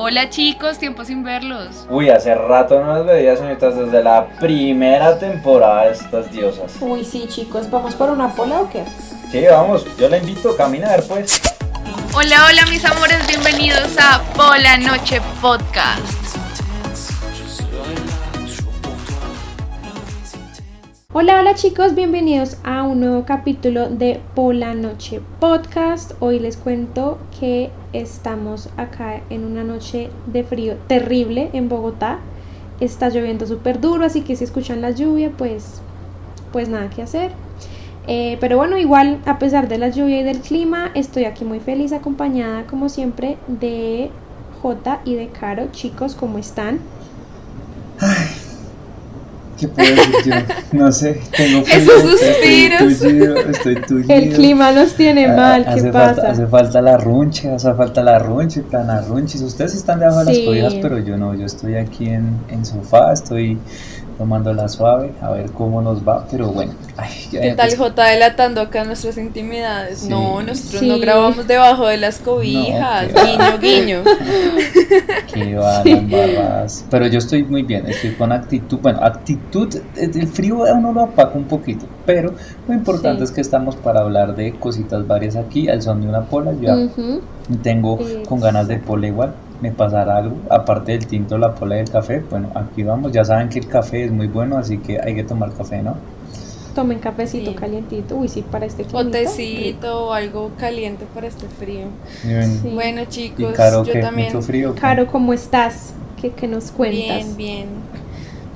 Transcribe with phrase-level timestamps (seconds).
[0.00, 1.84] Hola chicos, tiempo sin verlos.
[1.90, 6.72] Uy, hace rato no las veía, señoritas, desde la primera temporada de estas diosas.
[6.80, 8.84] Uy, sí, chicos, ¿vamos por una pola o qué?
[9.32, 11.42] Sí, vamos, yo la invito a caminar, pues.
[12.14, 16.17] Hola, hola mis amores, bienvenidos a Pola Noche Podcast.
[21.14, 26.12] Hola, hola chicos, bienvenidos a un nuevo capítulo de Pola Noche Podcast.
[26.20, 32.18] Hoy les cuento que estamos acá en una noche de frío terrible en Bogotá.
[32.78, 35.80] Está lloviendo súper duro, así que si escuchan la lluvia, pues,
[36.52, 37.30] pues nada que hacer.
[38.06, 41.60] Eh, pero bueno, igual a pesar de la lluvia y del clima, estoy aquí muy
[41.60, 44.10] feliz acompañada como siempre de
[44.60, 45.68] J y de Caro.
[45.72, 46.80] Chicos, ¿cómo están?
[49.58, 50.34] ¿Qué puedo decir yo?
[50.78, 52.82] No sé, tengo frío, Esos suspiros.
[52.82, 54.14] Estoy tullido, estoy tullido.
[54.14, 56.14] El clima nos tiene Ah, mal, ¿qué hace pasa?
[56.14, 59.42] Falta, hace falta la runche, hace falta la runche, plan arrunchis.
[59.42, 60.44] Ustedes están debajo de las Sí.
[60.46, 63.58] cobijas, pero yo no, yo estoy aquí en, en sofá, estoy
[64.18, 66.72] tomando la suave, a ver cómo nos va, pero bueno.
[66.96, 70.00] Ay, ya- ¿Qué tal pues, J delatando acá nuestras intimidades?
[70.00, 70.08] Sí.
[70.08, 70.88] No, nosotros Sí.
[70.88, 73.06] no grabamos debajo de las cobijas.
[73.14, 73.98] No, guiño, guiño.
[75.32, 75.94] Que va, Sí.
[76.10, 76.84] las.
[76.90, 78.78] Pero yo estoy muy bien, estoy con actitud.
[78.82, 82.34] Bueno, actitud, el frío a uno lo apaga un poquito, pero
[82.66, 83.24] lo importante Sí.
[83.24, 86.52] es que estamos para hablar de cositas varias aquí, al son de una pola.
[86.54, 87.20] Yo ya Ujú.
[87.62, 91.80] tengo con ganas de pola igual, me pasará algo, aparte del tinto, la pola y
[91.80, 92.22] el café.
[92.30, 95.24] Bueno, aquí vamos, ya saben que el café es muy bueno, así que hay que
[95.24, 95.94] tomar café, ¿no?
[96.74, 97.56] Tomen cafecito Sí.
[97.56, 98.14] calientito.
[98.16, 99.10] Uy, sí, para este O clima.
[99.10, 101.86] tecito o algo caliente para este frío.
[102.22, 102.60] Bien.
[102.62, 102.68] Sí.
[102.72, 104.00] Bueno Y chicos, Caro, yo ¿qué?
[104.00, 104.32] también.
[104.32, 104.70] ¿Mucho frío?
[104.70, 104.74] o?
[104.74, 105.92] Caro, ¿cómo estás?
[106.20, 107.36] ¿Qué, qué nos cuentas?
[107.36, 107.66] Bien, bien.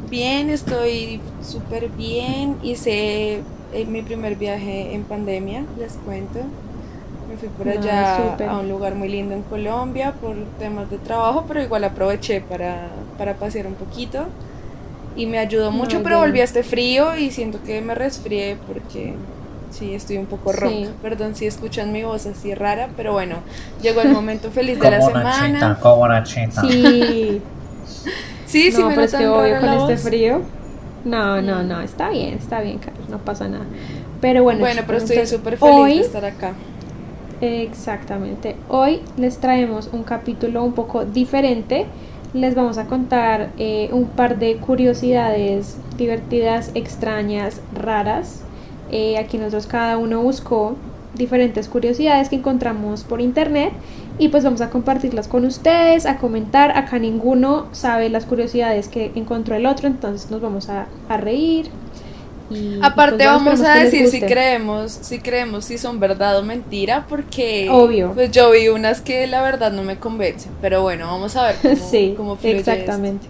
[0.09, 2.57] Bien, estoy súper bien.
[2.63, 3.41] Hice
[3.73, 6.41] eh, mi primer viaje en pandemia, les cuento.
[7.33, 10.99] Me fui por Ah, allá a un lugar muy lindo en Colombia por temas de
[10.99, 14.27] trabajo, pero igual aproveché para, para pasear un poquito.
[15.17, 16.29] Y me ayudó mucho, Muy pero bien.
[16.29, 19.15] volví a este frío y siento que me resfrié porque
[19.71, 20.59] sí, estoy un poco Sí.
[20.87, 20.91] ronca.
[21.03, 23.37] Perdón si escuchan mi voz así rara, pero bueno,
[23.81, 25.79] llegó el momento feliz de la Como una semana.
[25.81, 26.61] como una cheta.
[26.63, 27.43] Sí,
[28.47, 30.41] Sí, sí, no, me pero es notan que obvio con la este frío.
[31.05, 33.65] No, no, no, está bien, está bien, Carlos, no pasa nada.
[34.21, 36.53] Pero bueno, Bueno, pero estoy súper feliz hoy, de estar acá.
[37.43, 38.55] Exactamente.
[38.69, 41.87] Hoy les traemos un capítulo un poco diferente.
[42.35, 48.43] Les vamos a contar eh, un par de curiosidades divertidas, extrañas, raras.
[48.93, 50.77] Eh, aquí nosotros cada uno buscó
[51.15, 53.73] diferentes curiosidades que encontramos por internet
[54.19, 56.79] y pues vamos a compartirlas con ustedes, a comentar.
[56.79, 61.71] Acá ninguno sabe las curiosidades que encontró el otro, entonces nos vamos a, a reír.
[62.55, 66.43] Y- Aparte pues, bueno, vamos a decir si creemos, si creemos si son verdad o
[66.43, 68.13] mentira, porque Obvio.
[68.13, 71.57] pues yo vi unas que la verdad no me convencen, pero bueno, vamos a ver
[71.63, 73.27] cómo, sí, cómo fluye exactamente.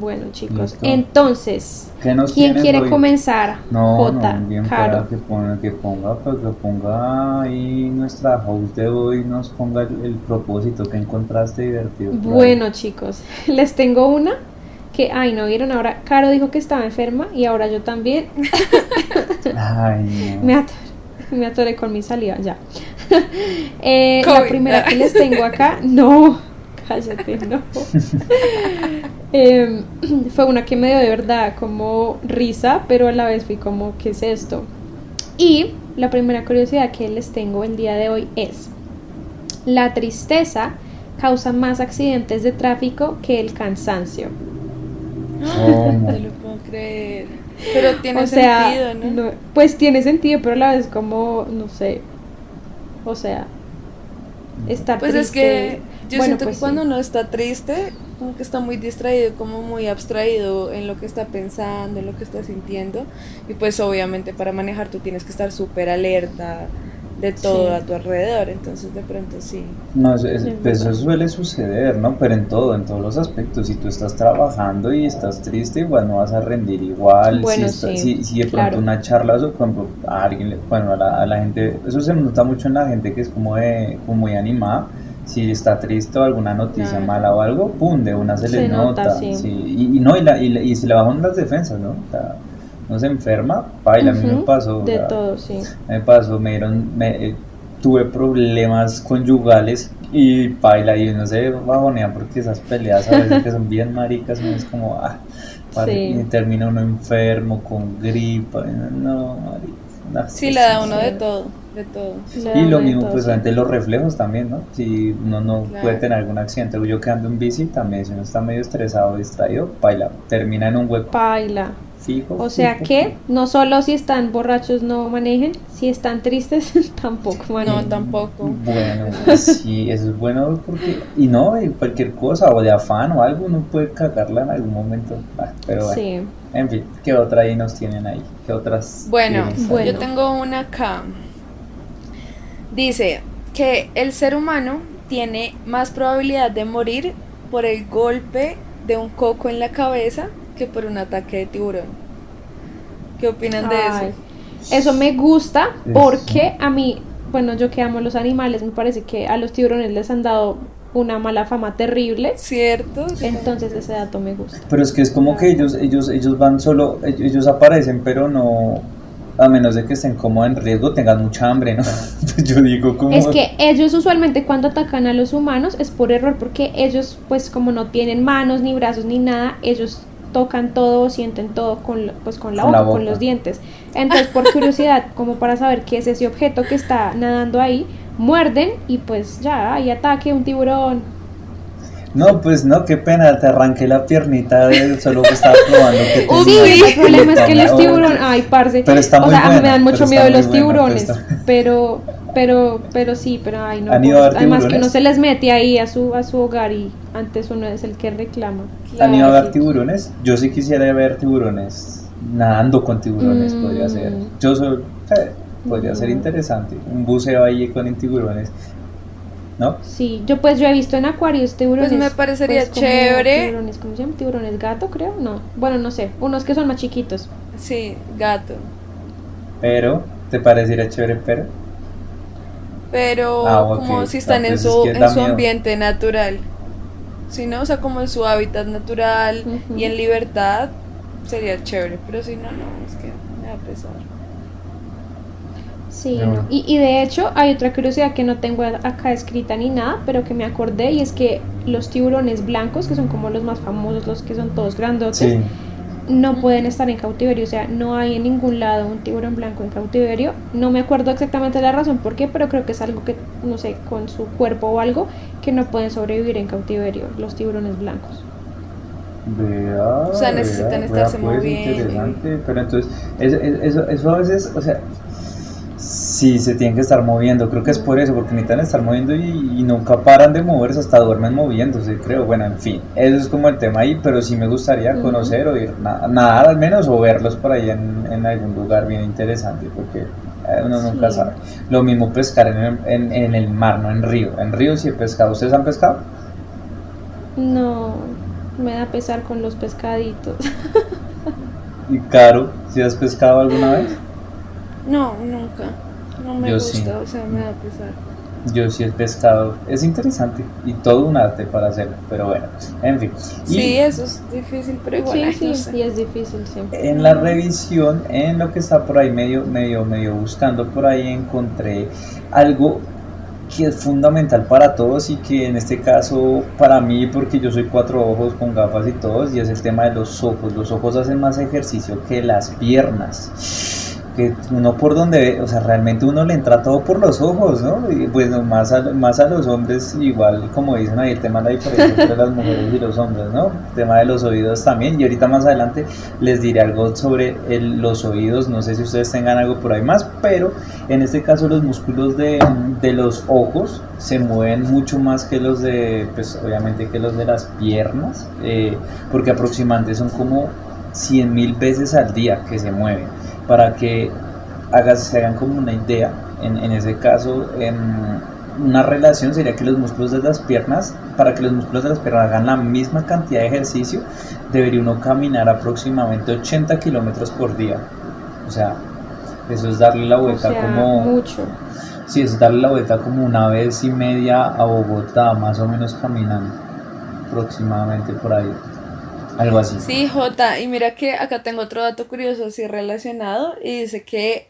[0.00, 0.86] Bueno, chicos, Listo.
[0.86, 2.88] entonces, ¿Qué nos ¿quién quiere hoy?
[2.88, 3.58] comenzar?
[3.70, 8.74] No, Jota, no, bien para que ponga, que ponga, pues que ponga ahí nuestra host
[8.74, 12.12] de hoy, nos ponga el, el propósito que encontraste divertido.
[12.12, 14.36] Bueno, chicos, les tengo una
[14.92, 18.26] que, ay, no vieron ahora, Caro dijo que estaba enferma y ahora yo también
[19.56, 20.44] Ay, no.
[20.44, 20.78] me atoré,
[21.30, 22.56] me atoré con mi saliva, ya.
[23.84, 26.40] Eh, la primera que les tengo acá, no,
[26.88, 27.60] cállate, no.
[29.32, 29.82] Em,
[30.30, 33.94] fue una que me dio de verdad como risa, pero a la vez fui como,
[33.98, 34.64] ¿qué es esto?
[35.36, 38.68] Y la primera curiosidad que les tengo el día de hoy es,
[39.66, 40.74] la tristeza
[41.20, 44.28] causa más accidentes de tráfico que el cansancio.
[45.56, 46.12] ¿Cómo?
[46.12, 47.26] No lo puedo creer.
[47.72, 49.22] Pero tiene o sea, sentido, ¿no?
[49.24, 52.00] no- pues tiene sentido, pero a la vez como, no sé,
[53.04, 53.46] o sea,
[54.68, 55.40] estar Pues es triste.
[55.40, 55.78] que
[56.10, 56.60] yo Bueno, siento pues que sí.
[56.60, 61.06] cuando uno está triste, como que está muy distraído, como muy abstraído en lo que
[61.06, 63.04] está pensando, en lo que está sintiendo.
[63.48, 66.66] Y pues obviamente para manejar tú tienes que estar súper alerta
[67.22, 67.72] de todo Sí.
[67.74, 68.50] a tu alrededor.
[68.50, 69.64] Entonces de pronto sí.
[69.94, 72.16] No, es- es- Es pues eso suele suceder, ¿no?
[72.18, 73.68] Pero en todo, en todos los aspectos.
[73.68, 77.40] Si tú estás trabajando y estás triste, igual no vas a rendir igual.
[77.40, 78.78] Bueno, si, está- sí, si, si de pronto claro.
[78.78, 82.12] una charla, o por ejemplo, a alguien, bueno, a la, a la gente, eso se
[82.12, 84.88] nota mucho en la gente que es como, de, como muy animada.
[85.24, 87.06] Si está triste o alguna noticia Claro.
[87.06, 89.14] mala o algo, pum, de una se, Se le nota, nota.
[89.20, 89.36] sí.
[89.36, 89.48] sí.
[89.48, 91.90] Y, y no, y, la, y, la- y se le bajan las defensas, ¿no?
[91.90, 92.34] O sea,
[92.88, 94.80] no se enferma, baila, a mí me pasó.
[94.82, 95.60] De todo, sí.
[95.88, 97.36] me pasó, me dieron, me, eh,
[97.80, 103.50] tuve problemas conyugales y baila y no se bajonea porque esas peleas a veces que
[103.50, 105.16] son bien maricas, no es como, ah,
[105.86, 105.90] Sí.
[106.20, 109.72] y termina uno enfermo con gripa, y no, marica,
[110.12, 111.46] no, Sí, le da uno de todo.
[111.74, 112.16] de todo.
[112.36, 113.30] Le Y lo mismo, todo, pues sí.
[113.30, 114.60] ante los reflejos también, ¿no?
[114.74, 115.82] Si uno no Claro.
[115.82, 118.60] puede tener algún accidente, o yo que ando en bici, también si uno está medio
[118.60, 121.70] estresado distraído, baila, termina en un hueco Paila.
[122.02, 122.36] Fijo.
[122.38, 122.84] O sea fijo.
[122.84, 126.72] que no solo si están borrachos no manejen, si están tristes
[127.02, 127.82] tampoco manejen.
[127.82, 128.50] No, tampoco.
[128.64, 133.22] Bueno, pues sí, eso es bueno porque, y no, cualquier cosa, o de afán o
[133.22, 135.16] algo, uno puede cagarla en algún momento.
[135.38, 136.20] Ah, pero bueno, Sí.
[136.54, 138.22] en fin, ¿qué otra ahí nos tienen ahí?
[138.46, 139.06] ¿Qué otras?
[139.08, 139.48] Bueno?
[139.68, 139.92] Bueno.
[139.92, 141.02] yo tengo una acá.
[142.74, 143.20] Dice
[143.54, 147.12] que el ser humano tiene más probabilidad de morir
[147.50, 148.56] por el golpe
[148.86, 151.86] de un coco en la cabeza que por un ataque de tiburón.
[153.20, 154.74] ¿Qué opinan de Ay, eso?
[154.74, 159.26] Eso me gusta porque a mí, bueno, yo que amo los animales, me parece que
[159.26, 160.58] a los tiburones les han dado
[160.94, 162.34] una mala fama terrible.
[162.36, 163.06] ¿Cierto?
[163.20, 164.58] Entonces ese dato me gusta.
[164.68, 168.82] Pero es que es como que ellos, ellos, ellos van solo, ellos, aparecen, pero no,
[169.38, 171.82] a menos de que estén como en riesgo, tengan mucha hambre, ¿no?
[172.44, 173.12] Yo digo como...
[173.12, 177.50] Es que ellos usualmente cuando atacan a los humanos es por error porque ellos pues
[177.50, 180.02] como no tienen manos ni brazos ni nada, ellos
[180.32, 183.60] tocan todo, sienten todo con, pues, con la, Con boca, la con los dientes.
[183.94, 187.86] Entonces por curiosidad, como para saber qué es ese objeto que está nadando ahí,
[188.18, 191.02] muerden y pues ya hay ataque, un tiburón.
[192.14, 196.28] No, pues no, qué pena, te arranqué la piernita de solo que estaba probando que
[196.44, 198.82] Sí, el problema es que los tiburones, ay, parce.
[198.84, 201.02] Pero está o sea, a mí me dan mucho miedo de los buena, pero tiburones,
[201.04, 202.02] está- pero,
[202.34, 203.92] pero, pero sí, pero ay, no.
[203.92, 206.22] ¿Han ido a pobres- ver Además que uno se les mete ahí a su, a
[206.22, 208.64] su hogar y antes uno es el que reclama.
[209.00, 209.52] ¿Han ido a ver sí.
[209.52, 210.12] tiburones?
[210.24, 213.62] Yo sí quisiera ver tiburones, nadando con tiburones Mm.
[213.62, 214.12] podría ser.
[214.40, 214.76] Yo soy,
[215.18, 215.30] eh,
[215.68, 216.12] podría ser Mm.
[216.12, 218.50] interesante, un buceo ahí con tiburones,
[219.58, 219.76] ¿no?
[219.82, 221.90] Sí, yo pues yo he visto en acuarios tiburones.
[221.92, 223.46] Pues me parecería como chévere.
[223.46, 224.14] Tiburones, ¿cómo se llama?
[224.16, 225.40] Tiburones gato, creo, no.
[225.56, 227.28] Bueno, no sé, unos que son más chiquitos.
[227.58, 228.54] Sí, gato.
[229.60, 231.44] Pero, ¿te parecería chévere, pero?
[232.92, 235.26] Pero Ah, como si están Ah, en pues es su, que en su miedo.
[235.30, 236.38] ambiente natural.
[237.30, 239.42] Si no, o sea, como en su hábitat natural
[239.76, 240.68] y en libertad,
[241.26, 241.98] sería chévere.
[242.06, 243.06] Pero si no, no, es que
[243.40, 243.90] me da pesar.
[245.90, 246.26] Sí, No.
[246.34, 246.46] no.
[246.50, 250.24] Y, y de hecho hay otra curiosidad que no tengo acá escrita ni nada, pero
[250.24, 254.06] que me acordé y es que los tiburones blancos, que son como los más famosos,
[254.06, 255.40] los que son todos grandotes, Sí.
[256.08, 259.62] No pueden estar en cautiverio, o sea, no hay en ningún lado un tiburón blanco
[259.64, 260.34] en cautiverio.
[260.52, 263.58] No me acuerdo exactamente la razón por qué, pero creo que es algo que, no
[263.58, 265.08] sé, con su cuerpo o algo,
[265.40, 268.26] que no pueden sobrevivir en cautiverio, los tiburones blancos.
[269.24, 271.86] Vea, O sea, necesitan vea, estarse vea, pues, moviendo.
[271.86, 274.80] interesante, pero entonces, eso, eso, eso a veces, o sea,
[276.22, 279.14] sí se tienen que estar moviendo, creo que es por eso, porque necesitan estar moviendo
[279.14, 279.20] y,
[279.58, 283.48] y nunca paran de moverse, hasta duermen moviéndose, creo, bueno, en fin, eso es como
[283.48, 286.98] el tema ahí, pero sí me gustaría conocer o ir, na- nadar al menos, o
[287.00, 291.16] verlos por ahí en, en algún lugar bien interesante, porque eh, uno nunca Sí.
[291.16, 291.32] sabe.
[291.70, 294.88] Lo mismo pescar en el, en, en el mar, no en río, en río sí
[294.88, 295.98] he pescado, ¿ustedes han pescado?
[297.36, 297.94] No,
[298.58, 300.36] me da pesar con los pescaditos.
[301.88, 304.00] Y Caro, ¿si has pescado alguna vez?
[304.84, 305.74] No, nunca.
[306.32, 306.88] No me Yo gusta, sí.
[307.02, 307.90] o sea, me da pesar.
[308.52, 312.46] Yo sí he pescado, es interesante y todo un arte para hacerlo, pero bueno,
[312.82, 313.12] en fin.
[313.46, 315.76] Y Sí, eso es difícil, pero igual, sí, sí, no sé.
[315.76, 316.60] y es difícil, sí.
[316.72, 321.06] en la revisión, en lo que está por ahí medio, medio, medio buscando por ahí,
[321.08, 321.88] encontré
[322.32, 322.80] algo
[323.56, 327.64] que es fundamental para todos y que en este caso para mí, porque yo soy
[327.66, 330.52] cuatro ojos con gafas y todos, y es el tema de los ojos.
[330.54, 333.91] Los ojos hacen más ejercicio que las piernas.
[334.16, 337.62] Que uno por donde ve, o sea, realmente uno le entra todo por los ojos,
[337.62, 337.90] ¿no?
[337.90, 341.40] Y pues no, más a, más a los hombres, igual como dicen ahí, el tema
[341.40, 343.46] de la diferencia entre las mujeres y los hombres, ¿no?
[343.46, 345.00] El tema de los oídos también.
[345.00, 345.86] Y ahorita más adelante
[346.20, 349.82] les diré algo sobre el- los oídos, no sé si ustedes tengan algo por ahí
[349.82, 350.52] más, pero
[350.90, 352.38] en este caso los músculos de,
[352.82, 357.24] de los ojos se mueven mucho más que los de, pues obviamente que los de
[357.24, 358.76] las piernas, eh,
[359.10, 360.48] porque aproximadamente son como
[360.92, 363.06] 100 mil veces al día que se mueven.
[363.46, 364.10] Para que
[364.70, 367.74] hagas, se hagan como una idea, en, en ese caso, em,
[368.58, 371.98] una relación sería que los músculos de las piernas, para que los músculos de las
[371.98, 374.02] piernas hagan la misma cantidad de ejercicio,
[374.52, 377.78] debería uno caminar aproximadamente 80 kilómetros por día.
[378.46, 378.74] O sea,
[379.48, 381.00] eso es darle la O vuelta sea, como...
[381.00, 381.42] mucho.
[382.06, 385.94] Sí, es darle la vuelta como una vez y media a Bogotá, más o menos
[385.94, 386.50] caminando,
[387.28, 388.52] aproximadamente por ahí.
[389.38, 389.80] Algo así.
[389.80, 394.48] Sí, Jota, y mira que acá tengo otro dato curioso así relacionado y dice que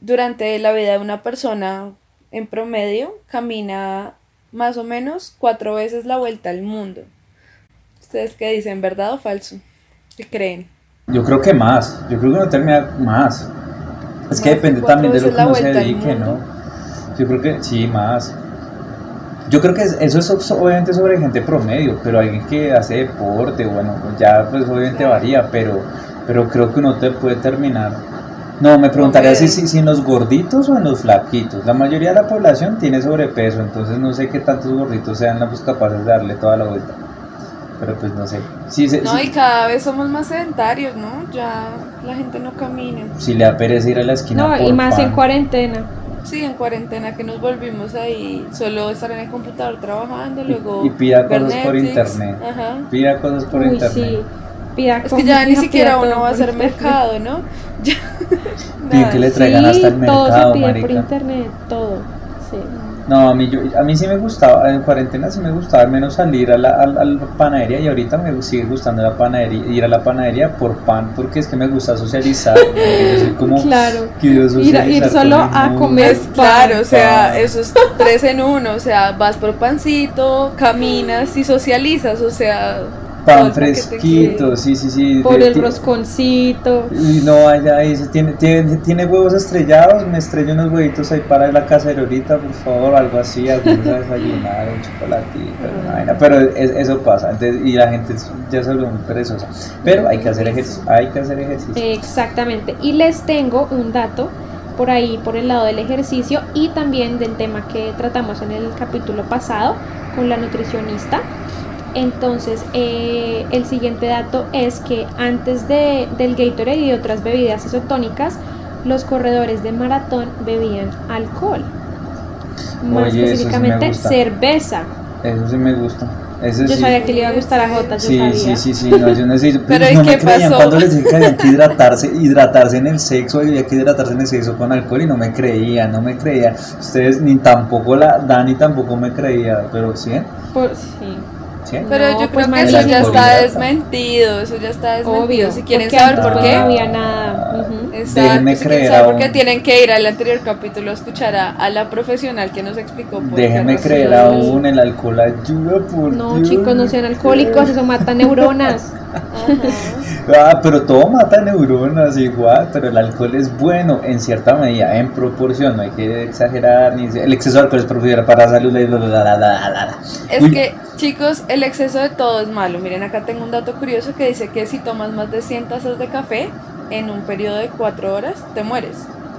[0.00, 1.92] durante la vida de una persona
[2.30, 4.14] en promedio camina
[4.52, 7.02] más o menos cuatro veces la vuelta al mundo.
[8.00, 9.56] ¿Ustedes qué dicen, verdad o falso?
[10.16, 10.68] ¿Qué creen?
[11.06, 13.48] Yo creo que más, yo creo que no termina más.
[14.30, 16.38] Es que depende también de lo que uno se dedique, ¿no?
[17.18, 18.34] Yo creo que sí, más.
[19.50, 23.64] Yo creo que es- eso es obviamente sobre gente promedio, pero alguien que hace deporte,
[23.66, 25.80] bueno, ya pues obviamente varía, pero,
[26.26, 27.92] pero creo que uno te puede terminar.
[28.60, 29.50] No, me preguntaría si, Ok.
[29.50, 31.64] si, si en los gorditos o en los flaquitos.
[31.64, 35.60] La mayoría de la población tiene sobrepeso, entonces no sé qué tantos gorditos sean pues,
[35.60, 36.92] capaces de darle toda la vuelta.
[37.80, 38.40] Pero pues no sé.
[38.68, 41.30] Si, se- No, si- y cada vez somos más sedentarios, ¿no?
[41.32, 41.68] Ya
[42.04, 43.02] la gente no camina.
[43.18, 45.14] si le da pereza ir a la esquina No, y por más en pan.
[45.14, 45.84] cuarentena.
[46.28, 50.90] Sí, en cuarentena que nos volvimos ahí, solo estar en el computador trabajando, luego y
[50.90, 52.36] pida cosas por internet.
[52.50, 52.78] Ajá.
[52.90, 53.92] Pida cosas por Uy, internet.
[53.92, 54.18] sí.
[54.76, 57.40] Pida Es que ya ni siquiera uno todo va a por hacer mercado, ¿no?
[58.90, 59.10] Ya.
[59.10, 61.00] Que le traigan Sí, hasta el todo mercado, se pide por marica.
[61.00, 61.96] internet, todo.
[62.50, 62.56] Sí.
[63.08, 65.90] No, a mí, yo, a mí sí me gustaba, en cuarentena sí me gustaba al
[65.90, 69.16] menos salir a la, a la- a la panadería y ahorita me sigue gustando la
[69.16, 72.54] panadería, ir a la panadería por pan, porque es que me gusta socializar.
[72.56, 74.08] yo como Claro.
[74.20, 77.36] Ir, solo a comer Pues claro, o sea, pan.
[77.38, 82.80] eso es tres en uno, o sea, vas por pancito, caminas y socializas, o sea,
[83.24, 85.20] pan fresquito, sí, sí, sí.
[85.22, 86.86] por el rosconcito.
[86.92, 91.52] Y no ahí, se tiene, tiene, tiene huevos estrellados, me estrello unos huevitos ahí para
[91.52, 96.70] la cacerolita, por favor, algo así, algo para desayunar, un chocolatito, una vaina, pero es-
[96.70, 98.14] eso pasa, entonces, y la gente
[98.50, 99.46] ya se vuelve muy perezosa,
[99.84, 101.74] pero hay que hacer ejercicio, hay que hacer ejercicio.
[101.76, 102.76] Exactamente.
[102.80, 104.30] Y les tengo un dato
[104.76, 108.70] por ahí, por el lado del ejercicio y también del tema que tratamos en el
[108.78, 109.74] capítulo pasado
[110.14, 111.20] con la nutricionista.
[111.98, 117.66] Entonces, eh, el siguiente dato es que antes de, del Gatorade y de otras bebidas
[117.66, 118.36] isotónicas,
[118.84, 121.60] los corredores de maratón bebían alcohol.
[122.84, 124.82] Más Oye, sí específicamente cerveza.
[125.24, 126.06] Eso sí me gusta.
[126.40, 126.80] Eso Yo sí.
[126.80, 128.32] sabía que le iba a gustar a Jota, Sí, sabía.
[128.32, 129.64] sí, sí, sí, no, yo necesito.
[129.66, 130.56] Pero, ¿y no qué me creían pasó?
[130.56, 134.20] cuando les dije que había que hidratarse, hidratarse en el sexo, había que hidratarse en
[134.20, 136.54] el sexo con alcohol y no me creían, no me creían.
[136.78, 140.12] Ustedes ni tampoco la Dani tampoco me creía, pero sí,
[140.54, 141.18] Por- sí.
[141.70, 141.78] Sí.
[141.88, 145.24] Pero No, yo pues, creo que eso ya está desmentido, eso ya está desmentido.
[145.24, 145.52] Obvio.
[145.52, 147.66] si quieren saber por qué, No había nada.
[147.92, 150.90] Exacto, Déjenme si creer saber a por qué un- tienen que ir al anterior capítulo
[150.90, 153.88] a escuchar a, a la profesional que nos explicó por qué Déjenme razón.
[153.90, 156.48] creer aún, el alcohol ayuda por No, Dios.
[156.48, 158.92] chicos, no sean alcohólicos, eso mata neuronas.
[160.36, 165.10] Ah, pero todo mata neuronas igual, pero el alcohol es bueno en cierta medida, en
[165.12, 168.70] proporción, no hay que exagerar, ni el exceso de alcohol es perjudicial para la salud.
[168.72, 169.98] bla, bla, bla, bla, bla, bla.
[170.28, 172.78] Es Uy, que, chicos, el exceso de todo es malo.
[172.80, 175.98] Miren, acá tengo un dato curioso que dice que si tomas más de 100 tazas
[175.98, 176.50] de café
[176.90, 178.96] en un periodo de 4 horas, te mueres.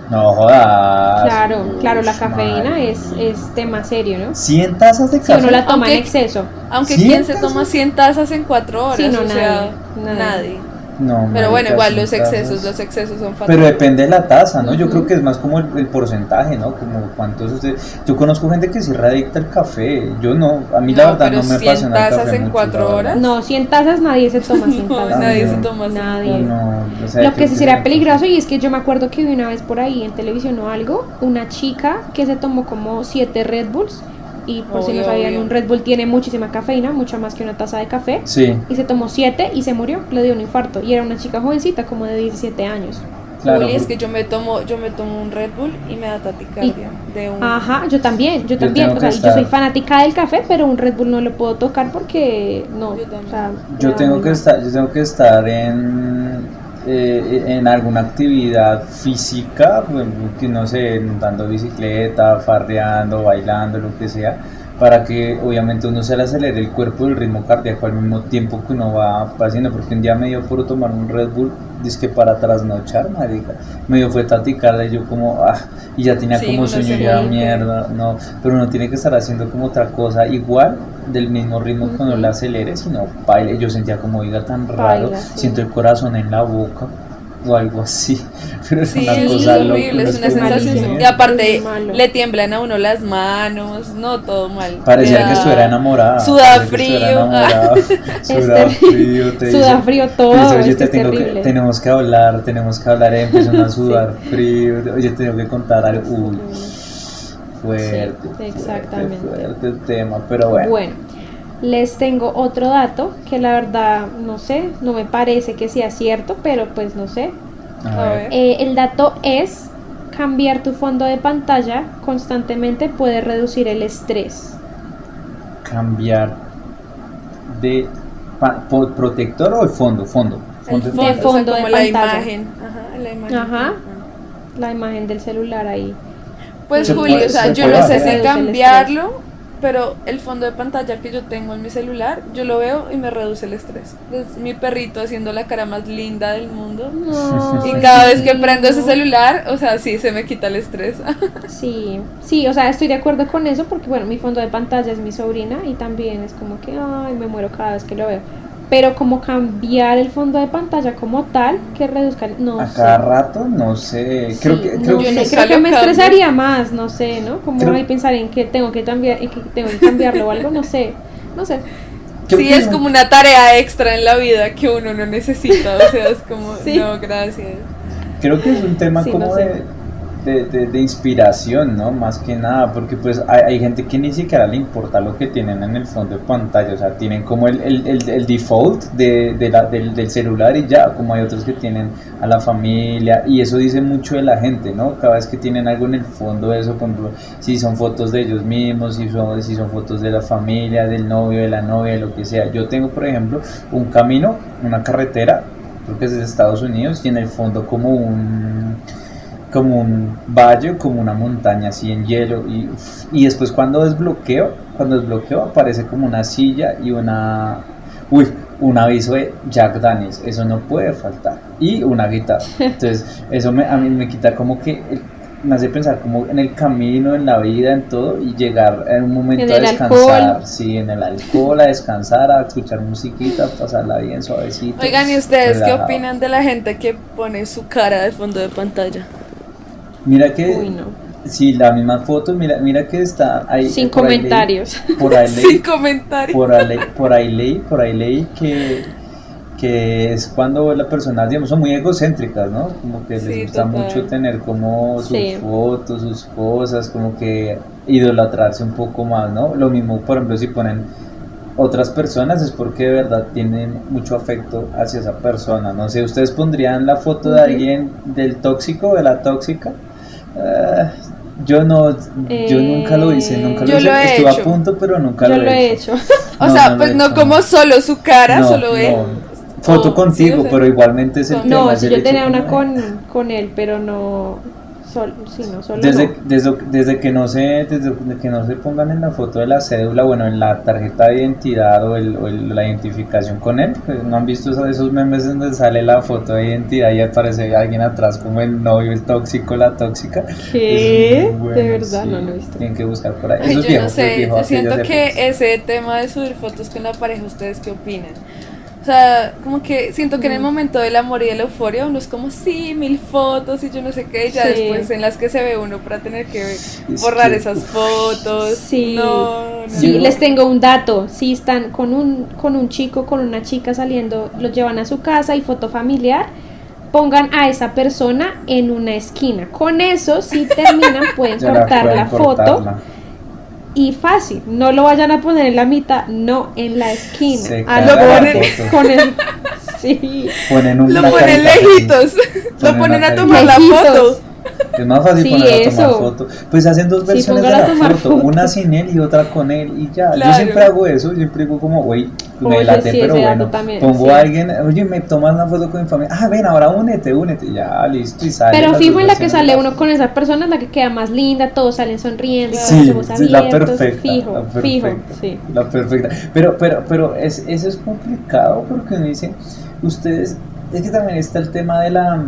[0.09, 1.23] No jodas.
[1.23, 4.33] Claro, claro, la cafeína es, es tema serio, ¿no?
[4.33, 5.41] 100 tazas de Si café.
[5.43, 6.45] uno la toma en exceso.
[6.71, 8.97] Aunque ¿100 ¿quién se toma 100 tazas en 4 horas?
[8.97, 10.19] Sí, no, o nadie, sea, nadie.
[10.19, 10.59] nadie.
[10.99, 13.65] No, Pero bueno, igual 100 los excesos, los excesos son Pero fatales.
[13.65, 14.73] depende de la taza, ¿no?
[14.73, 16.73] Yo creo que es más como el, el porcentaje, ¿no?
[16.75, 17.99] Como cuántos ustedes...
[18.05, 20.11] Yo conozco gente que sí es adicta al café.
[20.21, 22.35] Yo no, a mí la No, verdad pero no me 100 apasiona el tazas café
[22.35, 22.99] en mucho, cuatro la verdad.
[23.13, 23.17] horas.
[23.21, 25.19] No, 100 tazas nadie se toma 100 No, tazas.
[25.19, 25.87] nadie se toma.
[25.87, 26.39] Nadie.
[26.39, 27.83] No, no, o sea, Lo que sí que sería no.
[27.83, 30.59] peligroso y es que yo me acuerdo que vi una vez por ahí en televisión
[30.59, 34.01] o algo, una chica que se tomó como 7 Red Bulls
[34.49, 35.41] y por si no sabían, obvio.
[35.41, 38.21] un Red Bull tiene muchísima cafeína, mucha más que una taza de café.
[38.23, 40.81] Sí, Y se tomó 7 y se murió, le dio un infarto.
[40.81, 42.99] Y era una chica jovencita, como de 17 años.
[43.43, 43.67] claro.
[43.67, 46.17] Uy, es que yo me tomo, yo me tomo un Red Bull y me da
[46.17, 48.89] taticardia de un Ajá, yo también, yo Yo también.
[48.89, 51.91] O sea, yo soy fanática del café, pero un Red Bull no lo puedo tocar
[51.91, 52.97] porque no.
[52.97, 53.27] Yo también.
[53.27, 56.47] o sea, Yo tengo que estar, yo tengo que estar en,
[56.87, 59.83] eh, en alguna actividad física,
[60.39, 64.37] que no sé, dando bicicleta, farreando, bailando, lo que sea,
[64.79, 68.21] para que obviamente uno se le acelere el cuerpo y el ritmo cardíaco al mismo
[68.21, 71.51] tiempo que uno va haciendo, porque un día me dio por tomar un Red Bull,
[71.99, 73.53] que para trasnochar, marica,
[73.87, 75.55] me dio fue taticarla y yo como, ah,
[75.95, 79.49] y ya tenía Sí, como sueño ya mierda, no, pero uno tiene que estar haciendo
[79.49, 82.17] como otra cosa igual del mismo ritmo uno Ujú.
[82.17, 85.39] le acelere, sino baile, yo sentía como oiga tan raro, Baila, sí.
[85.39, 86.87] siento el corazón en la boca
[87.47, 88.21] o algo así,
[88.69, 90.99] pero es Sí, una es cosa loca, horrible, es una sensación.
[91.01, 94.79] Y aparte, le tiemblan a uno las manos, no, todo mal.
[94.83, 96.19] Parecía que estuviera enamorada.
[96.19, 96.97] Suda frío.
[96.97, 97.73] enamorada,
[98.23, 101.89] Suda frío, te Suda dice- frío todo, dice, oye, te es tengo que, tenemos que
[101.89, 106.37] hablar, tenemos que hablar, empieza a sudar frío, oye, tengo que contar algo, uy,
[107.61, 109.27] fuerte, Sí, fuerte, exactamente.
[109.27, 110.93] fuerte el tema, pero bueno, Bueno,
[111.61, 116.37] les tengo otro dato que la verdad no sé, no me parece que sea cierto,
[116.41, 117.31] pero pues no sé.
[117.85, 118.27] a ver.
[118.31, 119.69] Eh, el dato es
[120.15, 124.55] cambiar tu fondo de pantalla constantemente puede reducir el estrés.
[125.63, 126.35] cambiar
[127.61, 127.87] de
[128.95, 131.71] protector o el fondo, fondo, El Fondo de fondo, De o sea, fondo como de
[131.71, 132.13] la pantalla.
[132.19, 132.47] imagen.
[132.59, 133.37] Ajá, la imagen.
[133.37, 133.73] Ajá.
[134.57, 135.93] la imagen del celular ahí.
[136.67, 139.21] Pues Julio, o sea, se yo no sé si cambiarlo,
[139.61, 142.97] pero el fondo de pantalla que yo tengo en mi celular, yo lo veo y
[142.97, 143.95] me reduce el estrés.
[144.11, 146.91] Es mi perrito haciendo la cara más linda del mundo.
[147.65, 150.97] Y cada vez que prendo ese celular, o sea, sí, se me quita el estrés.
[151.47, 154.91] Sí, sí, o sea, estoy de acuerdo con eso porque, bueno, mi fondo de pantalla
[154.91, 158.07] es mi sobrina y también es como que, ay, me muero cada vez que lo
[158.07, 158.21] veo.
[158.69, 162.75] Pero como cambiar el fondo de pantalla como tal, que reduzca, no A sé.
[162.75, 164.35] cada rato, no sé.
[164.41, 165.79] Creo Sí, que, no creo que creo que me cambio.
[165.79, 167.39] estresaría más, no sé, ¿no?
[167.39, 170.31] Como Creo- ahí pensar en que tengo que cambiar, en que tengo que cambiarlo o
[170.31, 170.93] algo, no sé,
[171.35, 171.59] no sé.
[172.27, 175.75] Sí, es como una tarea extra en la vida que uno no necesita.
[175.77, 176.77] O sea, es como, Sí.
[176.77, 177.47] no, gracias.
[178.21, 179.45] Creo que es un tema Sí, como no sé.
[179.45, 179.63] de,
[180.25, 181.91] de, de- de inspiración, ¿no?
[181.91, 185.27] Más que nada, porque pues hay, hay gente que ni siquiera le importa lo que
[185.27, 188.83] tienen en el fondo de pantalla, o sea, tienen como el, el, el, el default
[188.93, 191.89] de, de la- del, del celular y ya, como hay otros que tienen
[192.21, 194.95] a la familia, y eso dice mucho de la gente, ¿no?
[194.99, 198.21] Cada vez que tienen algo en el fondo, eso, por ejemplo, si son fotos de
[198.21, 201.93] ellos mismos, si son, si son fotos de la familia, del novio, de la novia,
[201.93, 202.51] de lo que sea.
[202.51, 205.43] Yo tengo, por ejemplo, un camino, una carretera,
[205.85, 208.75] creo que es de Estados Unidos, y en el fondo como un
[209.51, 212.69] como un valle, como una montaña así en hielo y,
[213.11, 217.59] y después cuando desbloqueo, cuando desbloqueo aparece como una silla y una
[218.11, 218.27] uy,
[218.59, 222.43] un aviso de Jack Daniels, eso no puede faltar y una guitarra.
[222.59, 225.01] Entonces, eso me, a mí me quita como que el-
[225.41, 229.03] me hace pensar como en el camino, en la vida, en todo y llegar en
[229.05, 230.45] un momento En a descansar, alcohol.
[230.45, 234.81] sí, en el alcohol, a descansar, a escuchar musiquita, pasarla bien suavecito.
[234.81, 238.49] Oigan, ¿y ustedes qué opinan de la gente que pone su cara de fondo de
[238.49, 239.05] pantalla?
[240.05, 240.83] Mira que Uy, no.
[241.25, 243.69] Sí, la misma foto, mira, mira que está ahí.
[243.69, 244.81] Sin por ahí leí- comentarios.
[244.97, 246.35] por ahí leí, Sin comentarios.
[246.35, 248.85] por ahí leí, por ahí leí, por ahí leí que,
[249.59, 252.69] que es cuando las personas, digamos, son muy egocéntricas, ¿no?
[252.81, 253.81] Como que les Sí, gusta total.
[253.81, 255.37] mucho tener como sus Sí.
[255.41, 259.53] fotos, sus cosas, como que idolatrarse un poco más, ¿no?
[259.55, 260.83] Lo mismo, por ejemplo, si ponen
[261.57, 265.73] otras personas es porque de verdad tienen mucho afecto hacia esa persona.
[265.73, 269.73] No sé, ¿ustedes pondrían la foto de alguien del tóxico, de la tóxica?
[270.37, 270.91] Ah,
[271.45, 271.97] yo no,
[272.47, 273.87] yo nunca lo hice, nunca lo Yo hice.
[273.87, 274.41] lo he Estuve hecho.
[274.41, 275.93] a punto, pero nunca Yo lo he hecho.
[276.39, 278.75] O No, sea, no lo pues he no hecho, como solo su cara, No, solo
[278.77, 278.95] él.
[279.61, 281.55] Foto Oh, contigo, sí, o sea- pero igualmente es el tema.
[281.55, 284.39] No, es si yo hecho tenía una con, con él, pero no.
[284.91, 286.13] Sol, sí, no, solo Desde, no.
[286.25, 289.61] desde, desde que no se desde que no se pongan en la foto de la
[289.61, 293.73] cédula, bueno, en la tarjeta de identidad o, el, o el- la identificación con él,
[293.85, 297.55] pues, ¿no han visto esos, esos memes donde sale la foto de identidad y aparece
[297.55, 300.23] alguien atrás como el novio, el tóxico, la tóxica?
[300.51, 301.31] ¿Qué?
[301.55, 302.03] ¿De verdad?
[302.03, 302.09] sí.
[302.09, 302.57] No lo he visto.
[302.57, 303.39] Tienen que buscar por ahí.
[303.43, 306.69] Ay, Eso es yo viejo, no sé, yo siento que ese tema de subir fotos
[306.69, 308.09] con la pareja, ¿ustedes qué opinan?
[308.81, 311.85] O sea, como que siento que en el momento del amor y de la euforia
[311.85, 314.49] uno es como, sí, mil fotos y yo no sé qué, y ya Sí.
[314.61, 318.55] después en las que se ve uno para tener que Es borrar que- esas fotos.
[318.55, 318.95] Sí.
[318.95, 319.69] No, no.
[319.69, 321.07] Sí, les tengo un dato.
[321.09, 325.01] Si están con un, con un chico, con una chica saliendo, los llevan a su
[325.01, 326.27] casa y foto familiar,
[326.93, 329.49] pongan a esa persona en una esquina.
[329.51, 332.79] Con eso, si terminan, pueden Ya la cortar pueden la foto cortarla.
[333.75, 334.41] Y fácil.
[334.47, 337.41] No lo vayan a poner en la mitad, no en la esquina.
[337.43, 339.13] Se Ah, lo la ponen con el.
[339.79, 340.27] Sí.
[340.49, 342.13] Ponen un, Lo ponen lejitos,
[342.59, 343.79] lo Ponen a tomar la Lejitos.
[343.87, 344.21] foto.
[344.77, 346.27] Es más fácil Sí, poner a tomar foto.
[346.51, 348.15] Pues hacen dos Sí, versiones de la foto, foto.
[348.15, 350.11] una sin él y otra con él y ya.
[350.11, 350.31] Claro.
[350.31, 354.11] Yo siempre hago eso, siempre digo como, oye, me delaté, sí, pero bueno, también, pongo
[354.11, 357.51] a alguien, oye, me tomas una foto con mi familia, ah, ven, ahora únete, únete,
[357.51, 358.57] ya, listo, y sale.
[358.57, 361.09] Pero fijo en la que sale uno con esa persona, es la que queda más
[361.09, 365.39] linda, todos salen sonriendo, Sí, sí, la abiertos, perfecta, fijo, la fijo, perfecta, sí.
[365.53, 366.09] La perfecta.
[366.33, 369.33] Pero, pero, pero es, eso es complicado porque uno dice,
[369.83, 370.37] ustedes,
[370.71, 372.19] es que también está el tema de la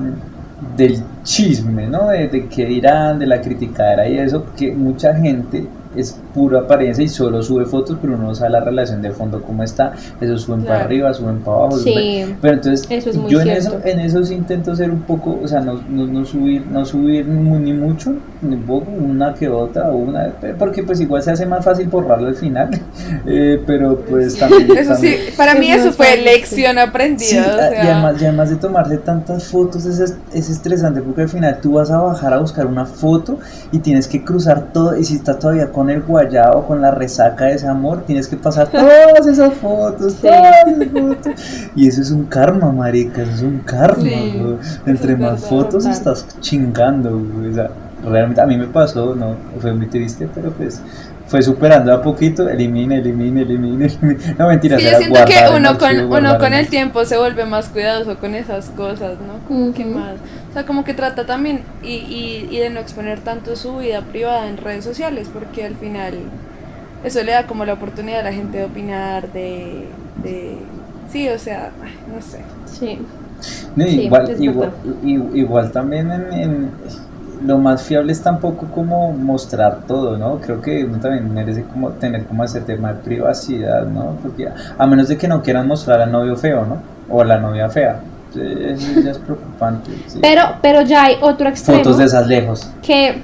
[0.78, 2.08] del chisme, ¿no?
[2.08, 7.04] De, de qué dirán, de la criticadera y eso, que mucha gente es pura apariencia
[7.04, 10.38] y solo sube fotos, pero uno no sabe la relación de fondo cómo está, eso
[10.38, 10.86] suben para Claro.
[10.86, 11.94] arriba, suben para abajo, Sí.
[11.94, 15.02] suben- pero entonces Eso es muy yo en eso, en eso sí intento ser un
[15.02, 19.48] poco, o sea, no, no, no subir, no subir ni mucho, ni poco, una que
[19.50, 22.70] otra, una, porque pues igual se hace más fácil borrarlo al final,
[23.26, 24.70] eh, pero pues también...
[24.78, 27.28] Eso sí, también- para mí Es eso fue fácil, lección aprendida.
[27.28, 31.02] Sí, o sea, y, además, y además de tomarse tantas fotos es, es es estresante
[31.02, 33.38] porque al final tú vas a bajar a buscar una foto
[33.72, 36.02] y tienes que cruzar todo y si estás todavía con el
[36.68, 40.28] con la resaca de ese amor, tienes que pasar todas esas fotos, Sí.
[40.28, 41.70] todas esas fotos.
[41.76, 44.02] Y eso es un karma, marica, eso es un karma.
[44.04, 44.42] Sí,
[44.86, 47.16] Entre más fotos estás chingando.
[47.50, 47.70] O sea,
[48.06, 50.82] realmente a mí me pasó, no, fue muy triste, pero pues
[51.32, 54.36] fue superando a poquito, elimina, elimina, elimina, elimina.
[54.38, 57.70] No mentira, Sí, yo siento que uno con, uno con el tiempo se vuelve más
[57.70, 59.40] cuidadoso con esas cosas, ¿no?
[59.48, 60.16] Como que más.
[60.50, 64.02] O sea, como que trata también y, y, y de no exponer tanto su vida
[64.02, 66.16] privada en redes sociales, porque al final
[67.06, 69.88] eso le da como la oportunidad a la gente de opinar, de.
[70.22, 70.58] de
[71.10, 71.72] sí, o sea,
[72.14, 72.40] no sé.
[72.66, 73.00] Sí.
[73.78, 74.74] No, Sí, igual,
[75.34, 76.72] igual, también en, en-
[77.46, 80.40] lo más fiable es tampoco como mostrar todo, ¿no?
[80.40, 84.18] Creo que uno también merece como tener como ese tema de privacidad, ¿no?
[84.22, 86.78] Porque a menos de que no quieran mostrar al novio feo, ¿no?
[87.10, 88.00] O a la novia fea.
[88.36, 89.92] Eso ya es preocupante.
[90.08, 90.20] sí.
[90.22, 92.72] Pero, pero ya hay otro extremo Fotos de esas lejos.
[92.82, 93.22] que,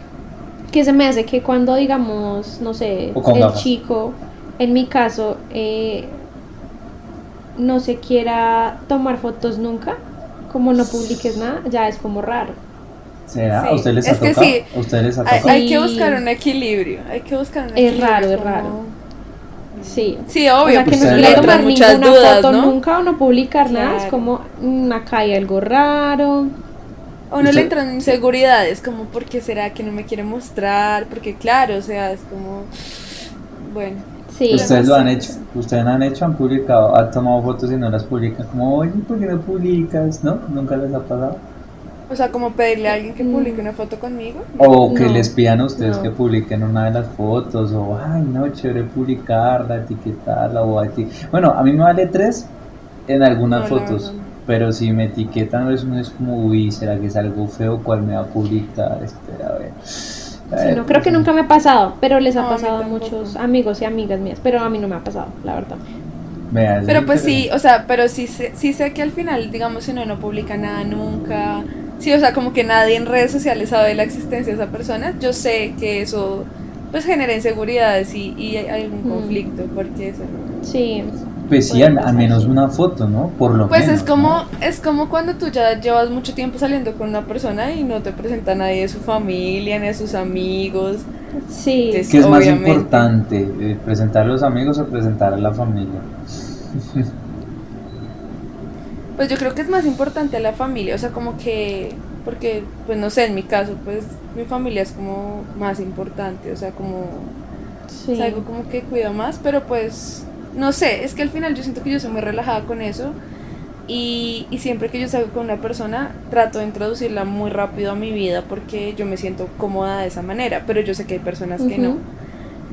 [0.72, 3.62] que se me hace que cuando digamos, no sé, el gafas.
[3.62, 4.14] chico,
[4.60, 6.08] en mi caso, eh,
[7.58, 9.96] no se quiera tomar fotos nunca,
[10.52, 12.54] como no publiques nada, ya es como raro.
[13.28, 13.62] ¿Será?
[13.64, 14.48] Sí, ¿A ustedes les ha es que tocado?
[14.48, 14.64] sí.
[14.76, 15.50] ¿A ustedes les ha Hay, tocado?
[15.50, 17.02] hay que buscar un equilibrio.
[17.10, 18.08] Hay que buscar un Es equilibrio.
[18.08, 18.86] raro, es raro.
[19.82, 20.18] Sí.
[20.28, 22.36] Sí, O obvio, sea, que no pues, se le quiera entran tomar muchas ninguna dudas,
[22.42, 22.62] foto ¿no?
[22.62, 26.48] nunca o no publicar nada, es como, mm, acá hay algo raro.
[27.30, 31.08] A uno le entran inseguridades, como, ¿por qué será que no me quiere mostrar?
[31.08, 32.64] Porque, claro, o sea, es como.
[33.74, 33.98] Bueno.
[34.38, 34.54] Sí.
[34.56, 38.04] Ustedes lo han hecho, ustedes han hecho, han publicado, han tomado fotos y no las
[38.04, 40.24] publican, como, oye, ¿por qué no publicas?
[40.24, 40.40] ¿No?
[40.50, 41.38] ¿Nunca les ha pasado?
[42.10, 43.32] O sea, como pedirle a alguien que Mm.
[43.34, 44.40] publique una foto conmigo.
[44.60, 46.04] O que No, les pidan a ustedes no.
[46.04, 51.52] que publiquen una de las fotos, o ay, no, chévere publicarla, etiquetarla, o eti- Bueno,
[51.52, 52.48] a mí me vale tres
[53.08, 54.22] en algunas No, no, fotos, no.
[54.46, 57.84] pero si me etiquetan, es, es como, uy, ¿será que es algo feo?
[57.84, 59.00] ¿Cuál me va a publicar?
[59.04, 59.72] Espera, a ver.
[60.52, 62.78] A Sí, ver, no, creo que nunca me ha pasado, pero les ha No, pasado
[62.78, 65.78] a muchos amigos y amigas mías, pero a mí no me ha pasado, la verdad.
[66.86, 69.92] Pero pues sí, o sea, pero sí, sé- sí sé que al final, digamos, si
[69.92, 71.64] uno no publica nada nunca.
[72.00, 74.72] Sí, o sea, como que nadie en redes sociales sabe de la existencia de esa
[74.72, 75.14] persona.
[75.20, 76.46] Yo sé que eso,
[76.92, 79.10] pues, genera inseguridades y, y algún Mm.
[79.10, 80.24] conflicto, porque eso.
[80.62, 81.04] Sí,
[81.50, 83.30] Pues sí, al, menos una foto, ¿no?
[83.38, 84.02] Por lo Pues menos.
[84.02, 84.46] es como, ¿no?
[84.62, 88.12] es como cuando tú ya llevas mucho tiempo saliendo con una persona y no te
[88.12, 90.98] presenta a nadie de su familia, ni de sus amigos.
[91.50, 91.92] sí.
[91.94, 96.00] Es- ¿Qué es más importante, eh, presentar a los amigos o presentar a la familia?
[99.18, 101.92] Pues yo creo que es más importante a la familia, o sea, como que,
[102.24, 106.56] porque, pues no sé, en mi caso, pues mi familia es como más importante, o
[106.56, 107.06] sea, como
[107.88, 108.14] sí.
[108.14, 110.24] es algo como que cuido más, pero pues,
[110.56, 113.12] no sé, es que al final yo siento que yo soy muy relajada con eso
[113.88, 117.96] y, y siempre que yo salgo con una persona trato de introducirla muy rápido a
[117.96, 121.20] mi vida porque yo me siento cómoda de esa manera, pero yo sé que hay
[121.20, 121.98] personas que no.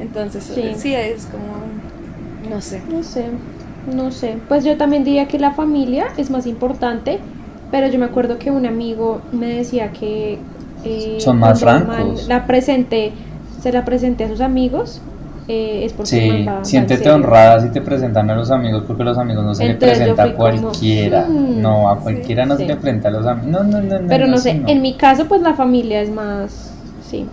[0.01, 0.73] Entonces, Sí.
[0.77, 0.95] sí.
[0.95, 2.83] es como, no sé.
[2.91, 3.27] No sé,
[3.93, 4.37] no sé.
[4.49, 7.19] Pues yo también diría que la familia es más importante,
[7.71, 10.39] pero yo me acuerdo que un amigo me decía que
[10.85, 12.29] eh, Son más francos.
[12.29, 13.13] la presenté,
[13.61, 15.01] se la presenté a sus amigos,
[15.49, 17.15] eh, es porque el Sí, va- va siéntete serio.
[17.17, 20.23] honrada si te presentan a los amigos, porque los amigos no se Entonces le presenta
[20.23, 21.27] a como, cualquiera.
[21.29, 21.61] "Hmm".
[21.63, 22.63] no, a Sí, cualquiera no sí.
[22.63, 23.51] se le presenta a los amigos.
[23.51, 24.09] No, no, no, no.
[24.09, 26.73] Pero no sé, en mi caso pues la familia es más,
[27.11, 27.27] sí.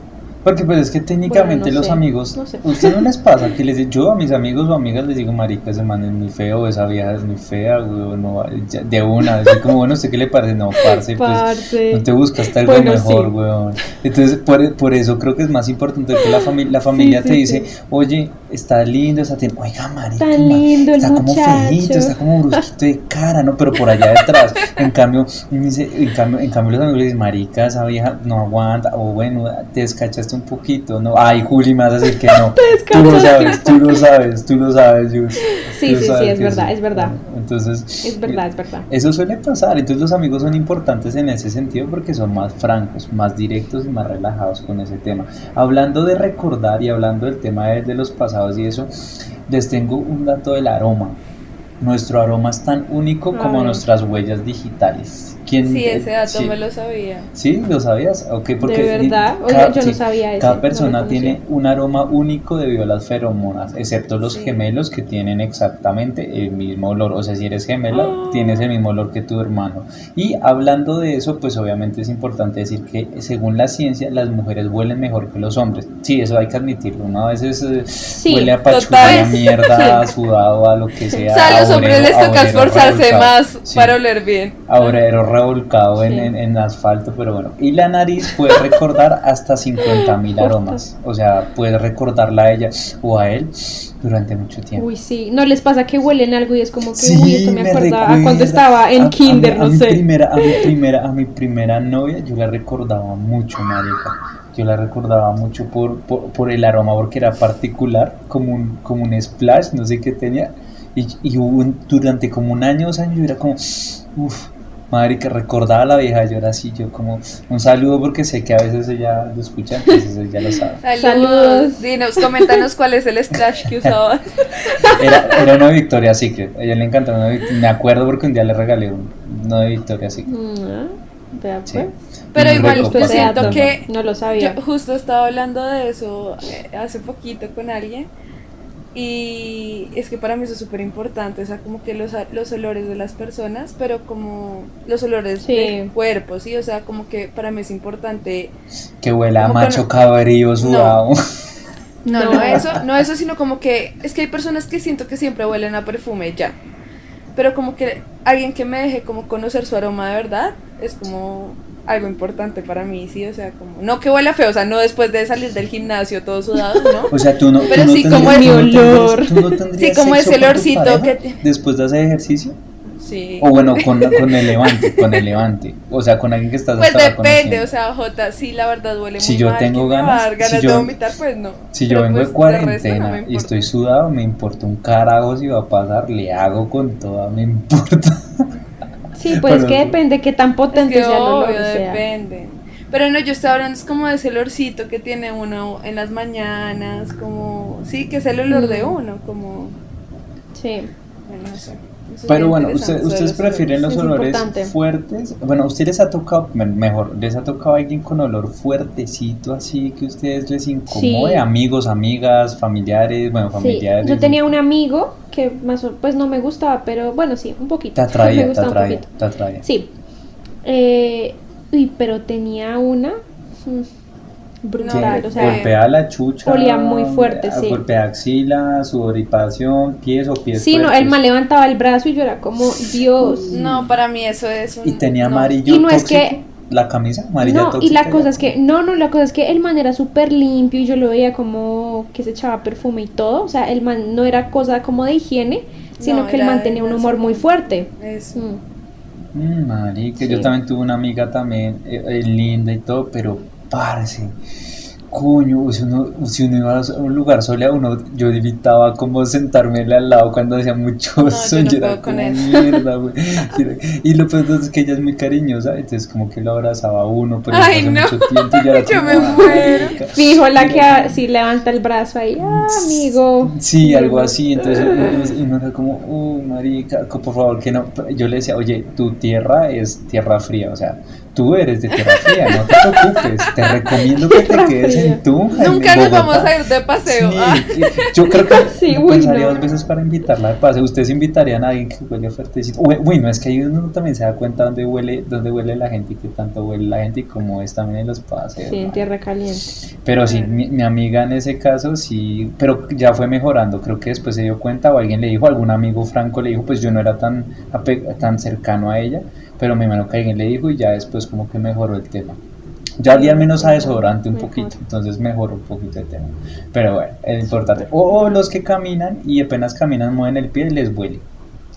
[0.44, 2.60] Porque pues es que técnicamente Bueno, no los sé, amigos, no sé.
[2.64, 5.32] ¿usted no les pasa que les digo, yo a mis amigos o amigas les digo,
[5.32, 9.04] marica, ese man es muy feo, esa vieja es muy fea, güey, no, ya- de
[9.04, 10.56] una, así como, bueno, ¿usted qué le parece?
[10.56, 13.32] No, parce, pues, no te buscaste algo Bueno, mejor, sí.
[13.32, 13.74] weón.
[14.04, 17.28] Entonces, por, por eso creo que es más importante que la, familia la familia sí,
[17.28, 17.80] te dice, sí.
[17.92, 21.68] oye, está lindo, está ten- oiga, marica, ma, lindo el está como muchacho".
[21.70, 23.56] feíto, está como brusquito de cara, ¿no?
[23.58, 27.20] Pero por allá detrás, en cambio, dice- en cambio, en cambio los amigos le dicen,
[27.20, 31.14] marica, esa vieja no aguanta, o bueno, te descachaste un poquito, ¿no?
[31.18, 32.54] Ay, Juli, me vas a decir que no.
[32.92, 35.32] tú lo sabes, tú lo sabes, tú lo sabes, Juli.
[35.32, 37.10] Sí, sí, sí, es que verdad, es verdad.
[37.36, 38.82] Entonces, Es verdad, es verdad.
[38.90, 43.12] eso suele pasar, entonces los amigos son importantes en ese sentido porque son más francos,
[43.12, 45.26] más directos y más relajados con ese tema.
[45.56, 48.88] Hablando de recordar y hablando del tema de, de los pasados y eso,
[49.50, 51.10] les tengo un dato del aroma.
[51.82, 55.31] Nuestro aroma es tan único como nuestras huellas digitales.
[55.48, 57.22] ¿Quién, Sí, eh, ese dato sí, me lo sabía.
[57.34, 57.64] ¿Sí?
[57.68, 58.28] ¿Lo sabías?
[58.32, 60.42] Ok, porque de verdad, Oye, cada- yo sí, no sabía eso.
[60.42, 61.20] cada no persona conocía.
[61.22, 64.44] tiene un aroma único debido a las feromonas, excepto los Sí.
[64.44, 67.14] gemelos que tienen exactamente el mismo olor.
[67.14, 68.30] O sea, si eres gemela, Ah.
[68.32, 69.86] tienes el mismo olor que tu hermano.
[70.16, 74.68] Y hablando de eso, pues obviamente es importante decir que según la ciencia, las mujeres
[74.70, 75.88] huelen mejor que los hombres.
[76.02, 77.04] Sí, eso hay que admitirlo.
[77.06, 79.20] Una vez eh, Sí, huele a pachula, total.
[79.20, 81.32] a mierda, a sudado, a lo que sea.
[81.32, 84.54] O sea, a los a hombres les a toca esforzarse más para oler bien.
[84.68, 86.20] obrero revolcado en, Sí.
[86.20, 87.52] en, en asfalto, pero bueno.
[87.60, 90.98] Y la nariz puede recordar hasta 50 mil aromas.
[91.04, 92.70] O sea, puede recordarla a ella
[93.02, 93.50] o a él
[94.02, 94.88] durante mucho tiempo.
[94.88, 95.30] Uy, sí.
[95.32, 97.78] ¿No les pasa que huelen algo y es como que, Sí, uy, esto me acuerda
[97.80, 99.88] a recuerda cuando estaba en a- a kinder, a no mi sé?
[99.88, 104.12] Primera, a mi primera, a mi primera novia, yo la recordaba mucho, marica.
[104.58, 109.04] yo la recordaba mucho por, por, por el aroma, porque era particular, como un, como
[109.04, 110.52] un splash, no sé qué tenía.
[110.94, 113.54] Y, y hubo un- durante como un año, dos años, yo era como,
[114.18, 114.48] uff,
[114.92, 118.44] madre, que recordaba a la vieja, yo era así, yo como, un saludo porque sé
[118.44, 120.72] que a veces ella lo escucha, entonces ella lo sabe.
[120.82, 121.02] Saludos.
[121.02, 121.82] Saludos.
[121.82, 124.20] Dinos, coméntanos cuál es el splash que usabas.
[125.02, 128.34] Era, era una Victoria Secret, a ella le encantaba una Vic- me acuerdo porque un
[128.34, 129.10] día le regalé un-
[129.46, 130.36] una de Victoria Secret.
[130.36, 131.74] Mm, vea Sí.
[131.80, 131.88] pues.
[132.34, 134.54] Pero igual yo siento que no lo sabía.
[134.56, 138.08] Yo justo estaba hablando de eso eh, hace poquito con alguien
[138.94, 142.26] y es que para mí eso es súper importante, o sea, como que los, a-
[142.32, 145.56] los olores de las personas, pero como los olores Sí.
[145.56, 146.56] del cuerpo, ¿sí?
[146.58, 148.50] O sea, como que para mí es importante,
[149.02, 151.10] Que huela a macho cabrío sudado.
[152.06, 152.42] no, no, No.
[152.42, 155.76] eso, no eso, sino como que es que hay personas que siento que siempre huelen
[155.76, 156.52] a perfume ya,
[157.36, 160.52] pero como que alguien que me deje como conocer su aroma de verdad
[160.82, 161.54] es como
[161.92, 163.26] algo importante para mí, ¿sí?
[163.26, 166.24] O sea, como, no que huela feo, o sea, no después de salir del gimnasio
[166.24, 167.08] todo sudado, ¿no?
[167.12, 169.26] O sea, tú no, Pero tú sí, como el no olor.
[169.28, 172.54] tendrías- no Sí, como ese olorcito pareja que te- Después de hacer ejercicio.
[173.00, 173.40] Sí.
[173.42, 175.74] O bueno, con, con el levante, con el levante.
[175.90, 179.20] O sea, con alguien que estás Pues depende, o sea, Jota, si la verdad huele
[179.20, 181.50] Si muy yo mal, tengo ganas, dar ganas si yo- de vomitar, pues no.
[181.72, 184.76] Si Pero yo vengo pues, de resto cuarentena no y estoy sudado, me importa un
[184.78, 188.22] carajo si va a pasar, le hago con toda, me importa.
[189.22, 191.44] Sí, pues es Pero que depende qué tan Es potente que sea el olor.
[191.50, 191.92] obvio, o sea.
[191.94, 192.50] depende.
[192.92, 196.10] Pero no, yo estoy hablando es como de ese olorcito que tiene uno en las
[196.12, 199.70] mañanas, como, sí, que es el olor de uno, como,
[200.54, 200.82] Sí.
[201.30, 201.76] bueno, no sé.
[202.16, 204.66] Eso Pero bueno, usted- ustedes prefieren los Es olores importante.
[204.66, 205.36] fuertes.
[205.40, 209.92] Bueno, ustedes les ha tocado, me- mejor, les ha tocado alguien con olor fuertecito, así
[209.92, 211.32] que a ustedes les incomode.
[211.34, 211.38] Sí.
[211.38, 214.08] Amigos, amigas, familiares, bueno, Sí, familiares.
[214.10, 217.96] yo tenía un amigo que más pues no me gustaba, pero bueno, sí, un poquito.
[217.96, 219.18] Te me atraía, te un atraía, poquito.
[219.18, 219.64] te atraía.
[219.64, 219.90] Sí.
[220.64, 221.34] Eh,
[221.72, 223.14] uy, pero tenía una
[223.66, 223.82] mm,
[224.64, 226.52] brutal, No, o sea, golpea la chucha.
[226.52, 227.70] olía muy fuerte, ah, sí.
[227.70, 232.22] Golpea axila, sudoripación, pies o pies sí, no, el man levantaba el brazo y yo
[232.24, 233.52] era como, Dios.
[233.52, 234.88] No, para mí eso es un...
[234.88, 235.36] Y tenía no.
[235.38, 238.82] amarillo Y no es que- la camisa amarilla No, y la cosa es que, no,
[238.82, 242.06] no, la cosa es que el man era súper limpio y yo lo veía como
[242.14, 245.16] que se echaba perfume y todo, o sea, el man no era cosa como de
[245.16, 245.64] higiene,
[246.00, 247.90] sino No, que el man tenía un humor muy fuerte.
[248.02, 248.40] Eso.
[248.40, 248.72] Mm.
[249.34, 253.38] Mm, marica, yo también tuve una amiga también, eh, eh, linda y todo, pero
[253.72, 254.30] parce,
[255.10, 259.96] coño, si uno, si uno iba a un lugar soleado, uno, yo evitaba como sentármele
[259.96, 262.48] al lado cuando hacía mucho yo sol, no yo era puedo con como eso.
[262.48, 263.14] mierda, güey.
[264.04, 267.02] Y Y lo peor es que ella es muy cariñosa, entonces como que lo abrazaba
[267.02, 268.02] a uno, pero Ay, no.
[268.04, 269.86] mucho tiempo ya era Yo como, me "Ah, muero".
[269.86, 270.06] marica".
[270.06, 273.52] Fijo la que a- si levanta el brazo ahí, ah, amigo.
[273.60, 278.30] Sí, algo así, entonces uno, uno era como, uh, marica, por favor, que no, yo
[278.30, 281.02] le decía, oye, tu tierra es tierra fría, o sea,
[281.34, 285.64] tú eres de tierra fría, no te preocupes, te recomiendo que te quedes en Tunja,
[285.66, 286.22] en Nunca nos Bogotá".
[286.22, 287.32] vamos a ir de paseo.
[287.32, 287.56] Sí, ah.
[288.14, 289.52] yo creo que Sí, uy, pensaría no.
[289.52, 290.84] dos veces para invitarla de paseo.
[290.84, 292.82] Ustedes invitarían a alguien que huele fuertecito.
[292.82, 295.90] Uy, no, es que ahí uno también se da cuenta dónde huele, dónde huele la
[295.90, 298.70] gente y qué tanto huele la gente y cómo es también en los paseos.
[298.70, 299.60] Sí, en tierra caliente.
[300.04, 304.10] Pero sí, mi, mi amiga en ese caso sí, pero ya fue mejorando, creo que
[304.10, 306.92] después se dio cuenta o alguien le dijo, algún amigo franco le dijo, pues yo
[306.92, 307.46] no era tan,
[308.20, 309.22] tan cercano a ella,
[309.62, 312.34] pero me imagino que alguien le dijo y ya después como que mejoró el tema.
[312.98, 316.26] Ya olía menos a desodorante un poquito, entonces mejoró un poquito el tema.
[316.74, 317.88] Pero bueno, es importante.
[317.92, 321.20] O los que caminan y apenas caminan mueven el pie y les huele.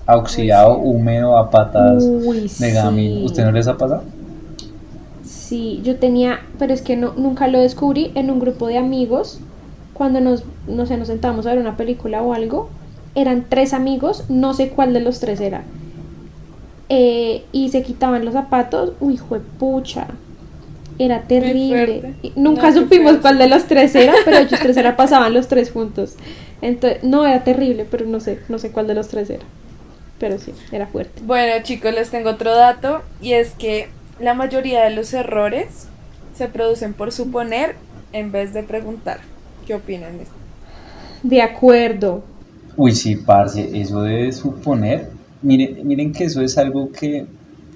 [0.06, 3.18] A oxidado, húmedo, a patas Uy, de gamín.
[3.18, 3.24] sí.
[3.26, 4.02] ¿Usted no les ha pasado?
[5.22, 9.40] Sí, yo tenía, pero es que no, nunca lo descubrí en un grupo de amigos.
[9.92, 12.70] Cuando nos, no sé, nos sentábamos a ver una película o algo,
[13.14, 15.64] eran tres amigos, no sé cuál de los tres era.
[16.96, 19.18] Eh, y se quitaban los zapatos, uy,
[19.58, 20.06] pucha,
[20.98, 22.14] era terrible.
[22.36, 25.72] Nunca No, supimos cuál de los tres era, pero ellos tres era pasaban los tres
[25.72, 26.14] juntos.
[26.62, 29.44] Entonces, no era terrible, pero no sé, no sé cuál de los tres era.
[30.18, 31.22] Pero sí, era fuerte.
[31.24, 33.88] Bueno, chicos, les tengo otro dato y es que
[34.20, 35.88] la mayoría de los errores
[36.34, 37.76] se producen por suponer
[38.12, 39.20] en vez de preguntar.
[39.66, 40.34] ¿Qué opinan de esto?
[41.22, 42.24] De acuerdo.
[42.76, 45.13] Uy, sí, parce, eso de suponer,
[45.44, 47.26] miren, miren que eso es algo que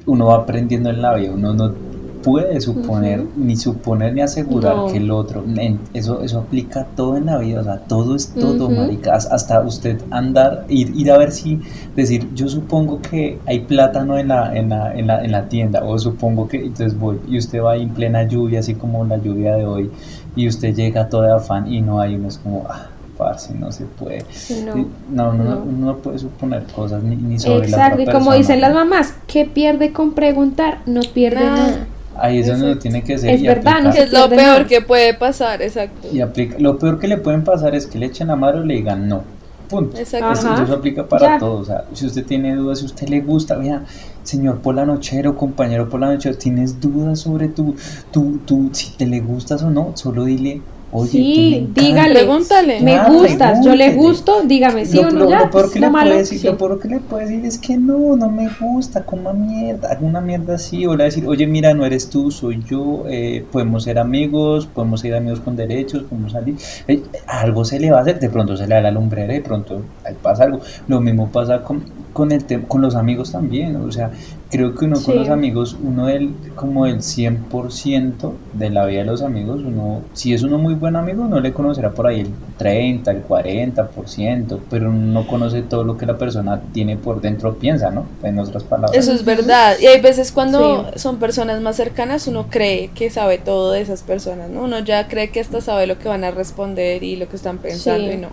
[0.06, 1.76] uno va aprendiendo en la vida, uno no
[2.22, 4.86] puede suponer, ni suponer ni asegurar No.
[4.90, 5.44] que el otro,
[5.92, 9.60] eso, eso aplica todo en la vida, o sea, todo es todo, marica, Has- hasta
[9.62, 11.62] usted andar, ir, ir a ver si,
[11.94, 15.84] decir, yo supongo que hay plátano en la, en la, en la, en la tienda,
[15.84, 19.18] o supongo que, entonces voy, y usted va ahí en plena lluvia, así como la
[19.18, 19.92] lluvia de hoy,
[20.34, 23.70] y usted llega todo de afán y no hay, uno es como, ah, parce, no
[23.72, 24.24] se puede.
[24.32, 24.74] Sí, no.
[25.10, 25.62] No, no, no, no.
[25.62, 28.36] uno no puede suponer cosas ni, ni sobre Exacto, la y otra como persona.
[28.38, 30.78] dicen las mamás, ¿qué pierde con preguntar?
[30.86, 31.56] No pierde Nada.
[31.66, 31.86] nada.
[32.20, 33.82] Ahí es donde tiene que ser Es y verdad, aplicar.
[33.84, 34.66] no Que se es lo peor nada.
[34.66, 36.08] que puede pasar, exacto.
[36.12, 36.56] Y aplica.
[36.58, 39.06] Lo peor que le pueden pasar es que le echen la madre o le digan
[39.08, 39.22] no.
[39.68, 39.98] Punto.
[39.98, 40.32] Exacto.
[40.32, 41.38] Eso, eso aplica para Ya.
[41.38, 41.58] todo.
[41.60, 43.82] O sea, si usted tiene dudas, si a usted le gusta, vea,
[44.22, 47.76] señor polanochero, compañero polanochero, tienes dudas sobre tu,
[48.10, 51.84] tu, tu, si te le gustas o no, solo dile, oye, Sí, tú me encantas".
[51.84, 52.14] dígale.
[52.20, 52.80] Pregúntale.
[52.80, 55.38] Me Ah, gustas, yo le gusto, dígame sí lo, o no lo- ya.
[55.40, 56.46] lo peor pues, que lo le malo, puede decir, sí.
[56.46, 60.00] lo peor que le puede decir es que no, no me gusta, coma mierda, haga
[60.06, 63.04] una mierda así, o le va a decir, oye, mira, no eres tú, soy yo,
[63.08, 67.90] eh, podemos ser amigos, podemos ser amigos con derechos, podemos salir, Eh, algo se le
[67.90, 70.60] va a hacer, de pronto se le da la lumbrera, de pronto ahí pasa algo,
[70.86, 74.10] lo mismo pasa con, con el con los amigos también, o sea,
[74.50, 79.06] creo que uno con los amigos, uno del, como el 100% de la vida de
[79.06, 82.30] los amigos, uno, si es uno muy buen amigo, uno le conocerá por ahí el
[82.56, 87.54] 30, el 40%, pero uno no conoce todo lo que la persona tiene por dentro,
[87.56, 88.06] piensa, ¿no?
[88.22, 88.96] En otras palabras.
[88.96, 89.76] Eso es verdad.
[89.80, 90.98] Y hay veces cuando Sí.
[91.00, 94.62] son personas más cercanas, uno cree que sabe todo de esas personas, ¿no?
[94.64, 97.58] Uno ya cree que hasta sabe lo que van a responder y lo que están
[97.58, 98.14] pensando Sí.
[98.14, 98.28] y no.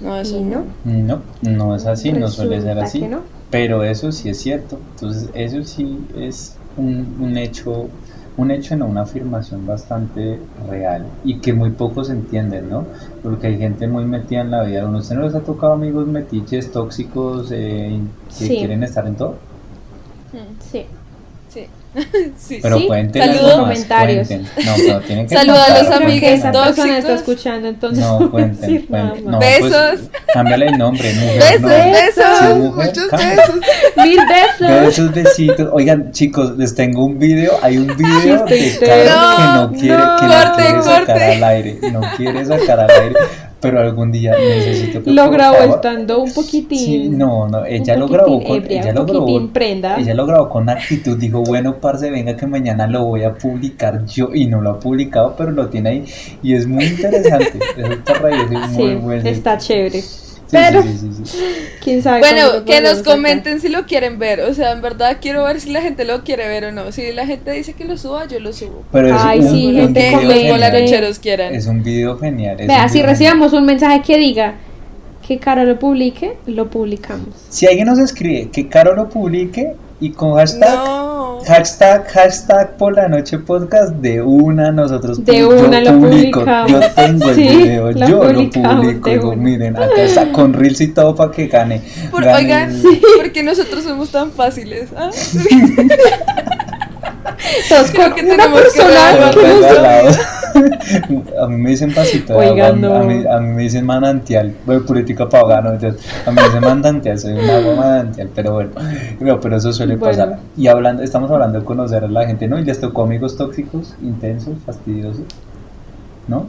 [0.00, 0.64] No, eso no.
[0.84, 1.22] no.
[1.42, 3.00] No, no es así, no suele ser así.
[3.00, 3.20] que no.
[3.54, 4.80] Pero eso sí es cierto.
[4.94, 7.88] Entonces, eso sí es un, un hecho,
[8.36, 12.84] un hecho, no, una afirmación bastante real y que muy pocos entienden, ¿no?
[13.22, 14.82] Porque hay gente muy metida en la vida.
[14.82, 18.00] ¿A ¿Usted no les ha tocado amigos metiches, tóxicos, eh,
[18.38, 18.56] que Sí.
[18.58, 19.36] quieren estar en todo?
[20.32, 20.86] Mm, Sí.
[22.36, 22.58] Sí.
[22.60, 23.38] Pero Sí, cuenten saludo.
[23.40, 24.26] algo más, Comentarios.
[24.28, 24.64] cuenten.
[24.66, 26.98] No, pero tienen que Saludo a los amigues esa persona tóxicos.
[26.98, 29.14] está escuchando, entonces No, cuenten, decir nada.
[29.24, 29.70] No, Besos.
[29.70, 31.38] Pues, cámbiale el nombre, mujer.
[31.38, 31.68] Besos, no.
[31.68, 33.36] besos, Sí, mujer, muchos cámbiale.
[33.36, 33.54] besos.
[33.96, 34.80] Mil besos.
[34.86, 35.68] Besos, besitos.
[35.72, 37.52] Oigan, chicos, les tengo un video.
[37.62, 39.36] Hay un video de interno.
[39.36, 41.32] que no quiere, No, que corte, no quiere sacar corte.
[41.36, 41.78] al aire.
[41.92, 43.14] No quiere sacar al aire.
[43.64, 46.78] Pero algún día necesito que Lo grabó estando un poquitín.
[46.78, 49.96] Sí, no, no, ella lo grabó con, ebria, ella lo grabó, prenda.
[49.98, 54.04] ella lo grabó con actitud, dijo, bueno, parce, venga que mañana lo voy a publicar
[54.06, 56.04] yo, y no lo ha publicado, pero lo tiene ahí,
[56.42, 59.28] y es muy interesante, eso está reírse, es muy Sí, bueno.
[59.28, 60.02] está chévere.
[60.50, 61.38] Pero- sí, sí, sí, sí.
[61.82, 64.40] ¿Quién sabe Bueno, que nos comenten si lo quieren ver.
[64.40, 66.92] O sea, en verdad quiero ver si la gente lo quiere ver o no.
[66.92, 68.84] Si la gente dice que lo suba, yo lo subo.
[68.92, 70.10] Pero es Ay, un, sí, un gente
[71.00, 71.54] los quieran.
[71.54, 72.60] Es un video genial.
[72.60, 74.54] es Vea, si recibamos un mensaje que diga
[75.26, 77.28] que Caro lo publique, lo publicamos.
[77.48, 81.38] Si alguien nos escribe que Caro lo publique y con hashtag, No.
[81.46, 86.70] hashtag, hashtag por la noche podcast, de una nosotros De yo una lo publico, publicamos.
[86.72, 90.80] yo tengo el Sí, video, lo yo lo publico, digo, miren, acá está con reels
[90.80, 91.80] y todo para que gane.
[92.10, 94.88] Por- gane oigan, el- porque nosotros somos tan fáciles.
[94.96, 95.10] ¿ah?
[97.62, 100.10] Entonces, Creo con que una que persona que
[101.40, 102.94] a mí me dicen pasito de agua, no.
[102.94, 106.36] a, mí, a mí me dicen manantial, bueno, política para ahogar, no, entonces, a mí
[106.36, 108.70] me dicen manantial, soy un agua manantial, pero bueno,
[109.18, 110.12] pero, pero eso suele Bueno.
[110.16, 110.38] pasar.
[110.56, 112.58] Y hablando, estamos hablando de conocer a la gente, ¿no?
[112.58, 115.24] Y les tocó amigos tóxicos, intensos, fastidiosos,
[116.28, 116.46] ¿no?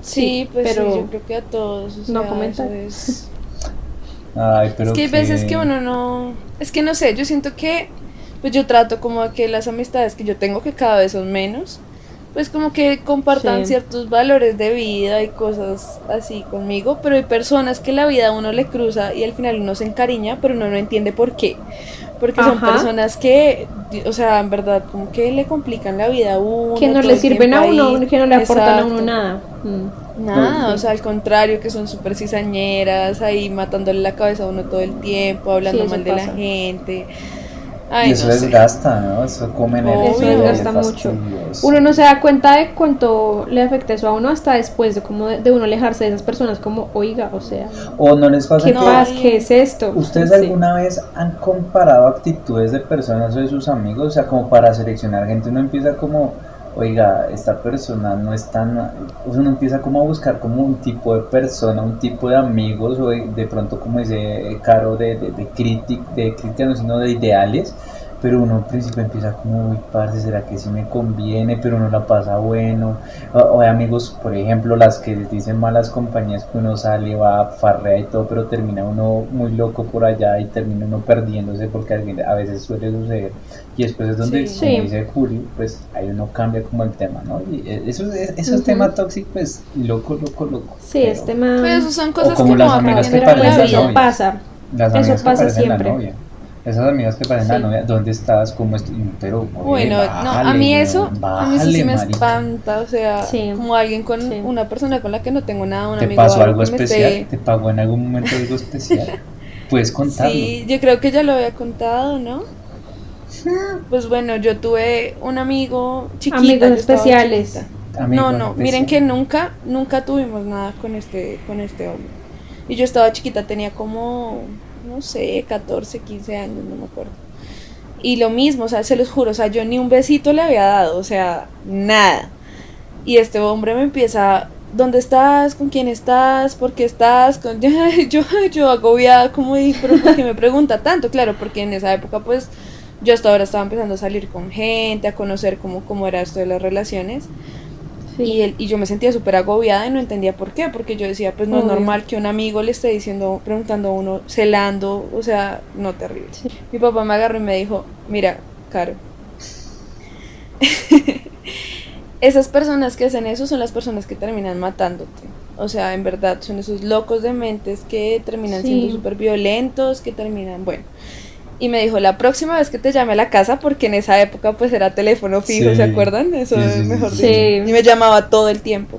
[0.00, 1.96] Sí, pues pero sí, yo creo que a todos.
[2.08, 3.28] o no sea, eso es-
[4.36, 6.34] Ay, pero es que hay veces que uno no.
[6.58, 7.88] Es que no sé, yo siento que.
[8.44, 11.32] Pues yo trato como a que las amistades que yo tengo, que cada vez son
[11.32, 11.80] menos,
[12.34, 13.68] pues como que compartan Sí.
[13.68, 16.98] ciertos valores de vida y cosas así conmigo.
[17.02, 19.84] Pero hay personas que la vida a uno le cruza y al final uno se
[19.84, 21.56] encariña, pero uno no entiende por qué.
[22.20, 22.72] Porque son Ajá.
[22.72, 23.66] personas que,
[24.04, 26.74] o sea, en verdad, como que le complican la vida a uno.
[26.74, 28.06] que no le sirven a uno, ahí.
[28.06, 29.04] que no le aportan a uno Exacto.
[29.06, 29.40] nada.
[29.64, 30.24] Mm.
[30.26, 34.64] Nada, o sea, al contrario, que son súper cizañeras, ahí matándole la cabeza a uno
[34.64, 36.26] todo el tiempo, hablando Sí, mal de pasa.
[36.26, 37.06] la gente.
[38.06, 38.46] Y eso no sé.
[38.46, 39.24] desgasta, ¿no?
[39.24, 40.10] Eso come energía.
[40.10, 41.12] Eso desgasta es mucho.
[41.62, 45.02] Uno no se da cuenta de cuánto le afecta eso a uno hasta después de
[45.02, 47.68] como de, de uno alejarse de esas personas como, oiga, o sea,
[47.98, 48.72] O no les pasa ¿qué?
[49.22, 49.92] ¿Qué es esto?
[49.94, 50.36] ¿Ustedes Sí.
[50.36, 54.08] alguna vez han comparado actitudes de personas o de sus amigos?
[54.08, 56.34] O sea, como para seleccionar gente, uno empieza como,
[56.76, 58.90] oiga, esta persona no es tan...
[59.24, 63.08] Uno empieza como a buscar como un tipo de persona, un tipo de amigos, o
[63.08, 67.74] de, pronto como dice Caro, de, de, de, de crítica, no, sino de ideales.
[68.24, 71.58] Pero uno al principio empieza como, uy, parce, ¿será que sí me conviene?
[71.58, 72.96] Pero uno la pasa bueno.
[73.34, 77.14] O, o hay amigos, por ejemplo, las que les dicen malas compañías que uno sale,
[77.16, 81.68] va, farrea y todo, pero termina uno muy loco por allá y termina uno perdiéndose
[81.68, 81.92] porque
[82.26, 83.32] a veces suele suceder.
[83.76, 84.58] Y después es donde, Sí.
[84.58, 84.80] como Sí.
[84.80, 87.42] dice Julio, pues ahí uno cambia como el tema, ¿no?
[87.52, 88.64] Y eh, eso, esos Ujú.
[88.64, 90.76] temas tóxicos, pues loco, loco, loco.
[90.80, 91.58] Sí, Pero este man...
[91.60, 93.64] Pero eso son cosas como que las no amigas que la vida.
[93.64, 94.36] eso pasa.
[94.74, 95.88] Las Eso amigas pasa siempre.
[95.88, 96.14] la novia.
[96.64, 97.62] Esas amigas que parecen la Sí.
[97.62, 98.52] novia, ¿dónde estás?
[98.52, 98.94] ¿Cómo estoy?
[99.20, 102.10] Pero, oye, Bueno, no, a mí eso, a mí eso sí me marica.
[102.10, 103.52] espanta, o sea, Sí.
[103.54, 104.40] como alguien con Sí.
[104.42, 106.76] una persona con la que no tengo nada, un ¿Te amigo pasó algo que me
[106.76, 107.12] especial?
[107.12, 109.06] esté- ¿Te pagó en algún momento algo especial?
[109.68, 110.32] Puedes contarlo.
[110.32, 112.44] Sí, yo creo que ya lo había contado, ¿no?
[113.90, 116.38] Pues bueno, yo tuve un amigo chiquito.
[116.38, 117.60] Amigos especiales.
[118.08, 122.06] no, no, miren que nunca, nunca tuvimos nada con este, con este hombre.
[122.68, 124.40] Y yo estaba chiquita, tenía como,
[124.86, 127.12] no sé, 14, 15 años, no me acuerdo.
[128.02, 130.42] Y lo mismo, o sea, se los juro, o sea, yo ni un besito le
[130.42, 132.28] había dado, o sea, nada.
[133.06, 135.54] Y este hombre me empieza, ¿dónde estás?
[135.54, 136.54] ¿Con quién estás?
[136.54, 137.38] ¿Por qué estás?
[137.38, 137.60] Con...
[138.10, 138.22] Yo,
[138.52, 141.10] yo agobiada, como, pero ¿por qué me pregunta tanto?
[141.10, 142.48] Claro, porque en esa época, pues,
[143.00, 146.40] yo hasta ahora estaba empezando a salir con gente, a conocer cómo, cómo era esto
[146.40, 147.24] de las relaciones.
[148.18, 151.06] Y, él, y yo me sentía súper agobiada y no entendía por qué, porque yo
[151.06, 155.08] decía, pues no es normal que un amigo le esté diciendo, preguntando a uno, celando,
[155.12, 156.28] o sea, no terrible.
[156.70, 158.38] Mi papá me agarró y me dijo, mira,
[158.70, 158.94] Caro,
[162.20, 165.22] esas personas que hacen eso son las personas que terminan matándote.
[165.56, 170.10] O sea, en verdad, son esos locos de mentes que terminan siendo súper violentos, que
[170.10, 170.82] terminan, bueno
[171.58, 174.20] y me dijo, la próxima vez que te llame a la casa, porque en esa
[174.20, 176.34] época pues era teléfono fijo, ¿se acuerdan?
[176.34, 177.26] Eso es mejor dicho.
[177.26, 178.98] Y me llamaba todo el tiempo.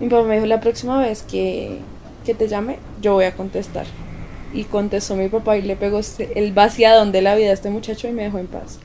[0.00, 1.78] Mi papá me dijo, la próxima vez que,
[2.24, 3.86] que te llame, yo voy a contestar.
[4.54, 6.00] Y contestó mi papá y le pegó
[6.34, 8.78] el vaciadón de la vida a este muchacho y me dejó en paz.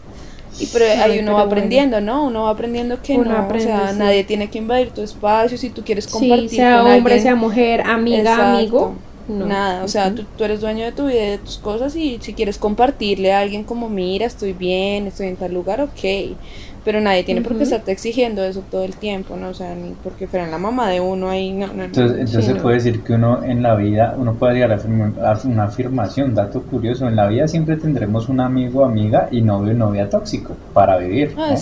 [0.60, 2.26] Y pero ahí uno va aprendiendo, ¿no?
[2.26, 5.84] Uno va aprendiendo que no, o sea, nadie tiene que invadir tu espacio si tú
[5.84, 8.94] quieres compartir sí, sea hombre, sea mujer, amiga, amigo
[9.28, 12.20] Nada, o sea, tú, tú, eres dueño de tu vida y de tus cosas y
[12.22, 16.36] si quieres compartirle a alguien como, mira, estoy bien, estoy en tal lugar, ok.
[16.84, 19.50] Pero nadie tiene por qué estarte exigiendo eso todo el tiempo, ¿no?
[19.50, 22.56] O sea, ni porque fueran la mamá de uno ahí, no, no Entonces, entonces se
[22.56, 27.08] puede decir que uno en la vida, uno puede llegar a una afirmación, dato curioso,
[27.08, 31.34] en la vida siempre tendremos un amigo amiga y novio novia tóxico para vivir.
[31.38, 31.56] Ah,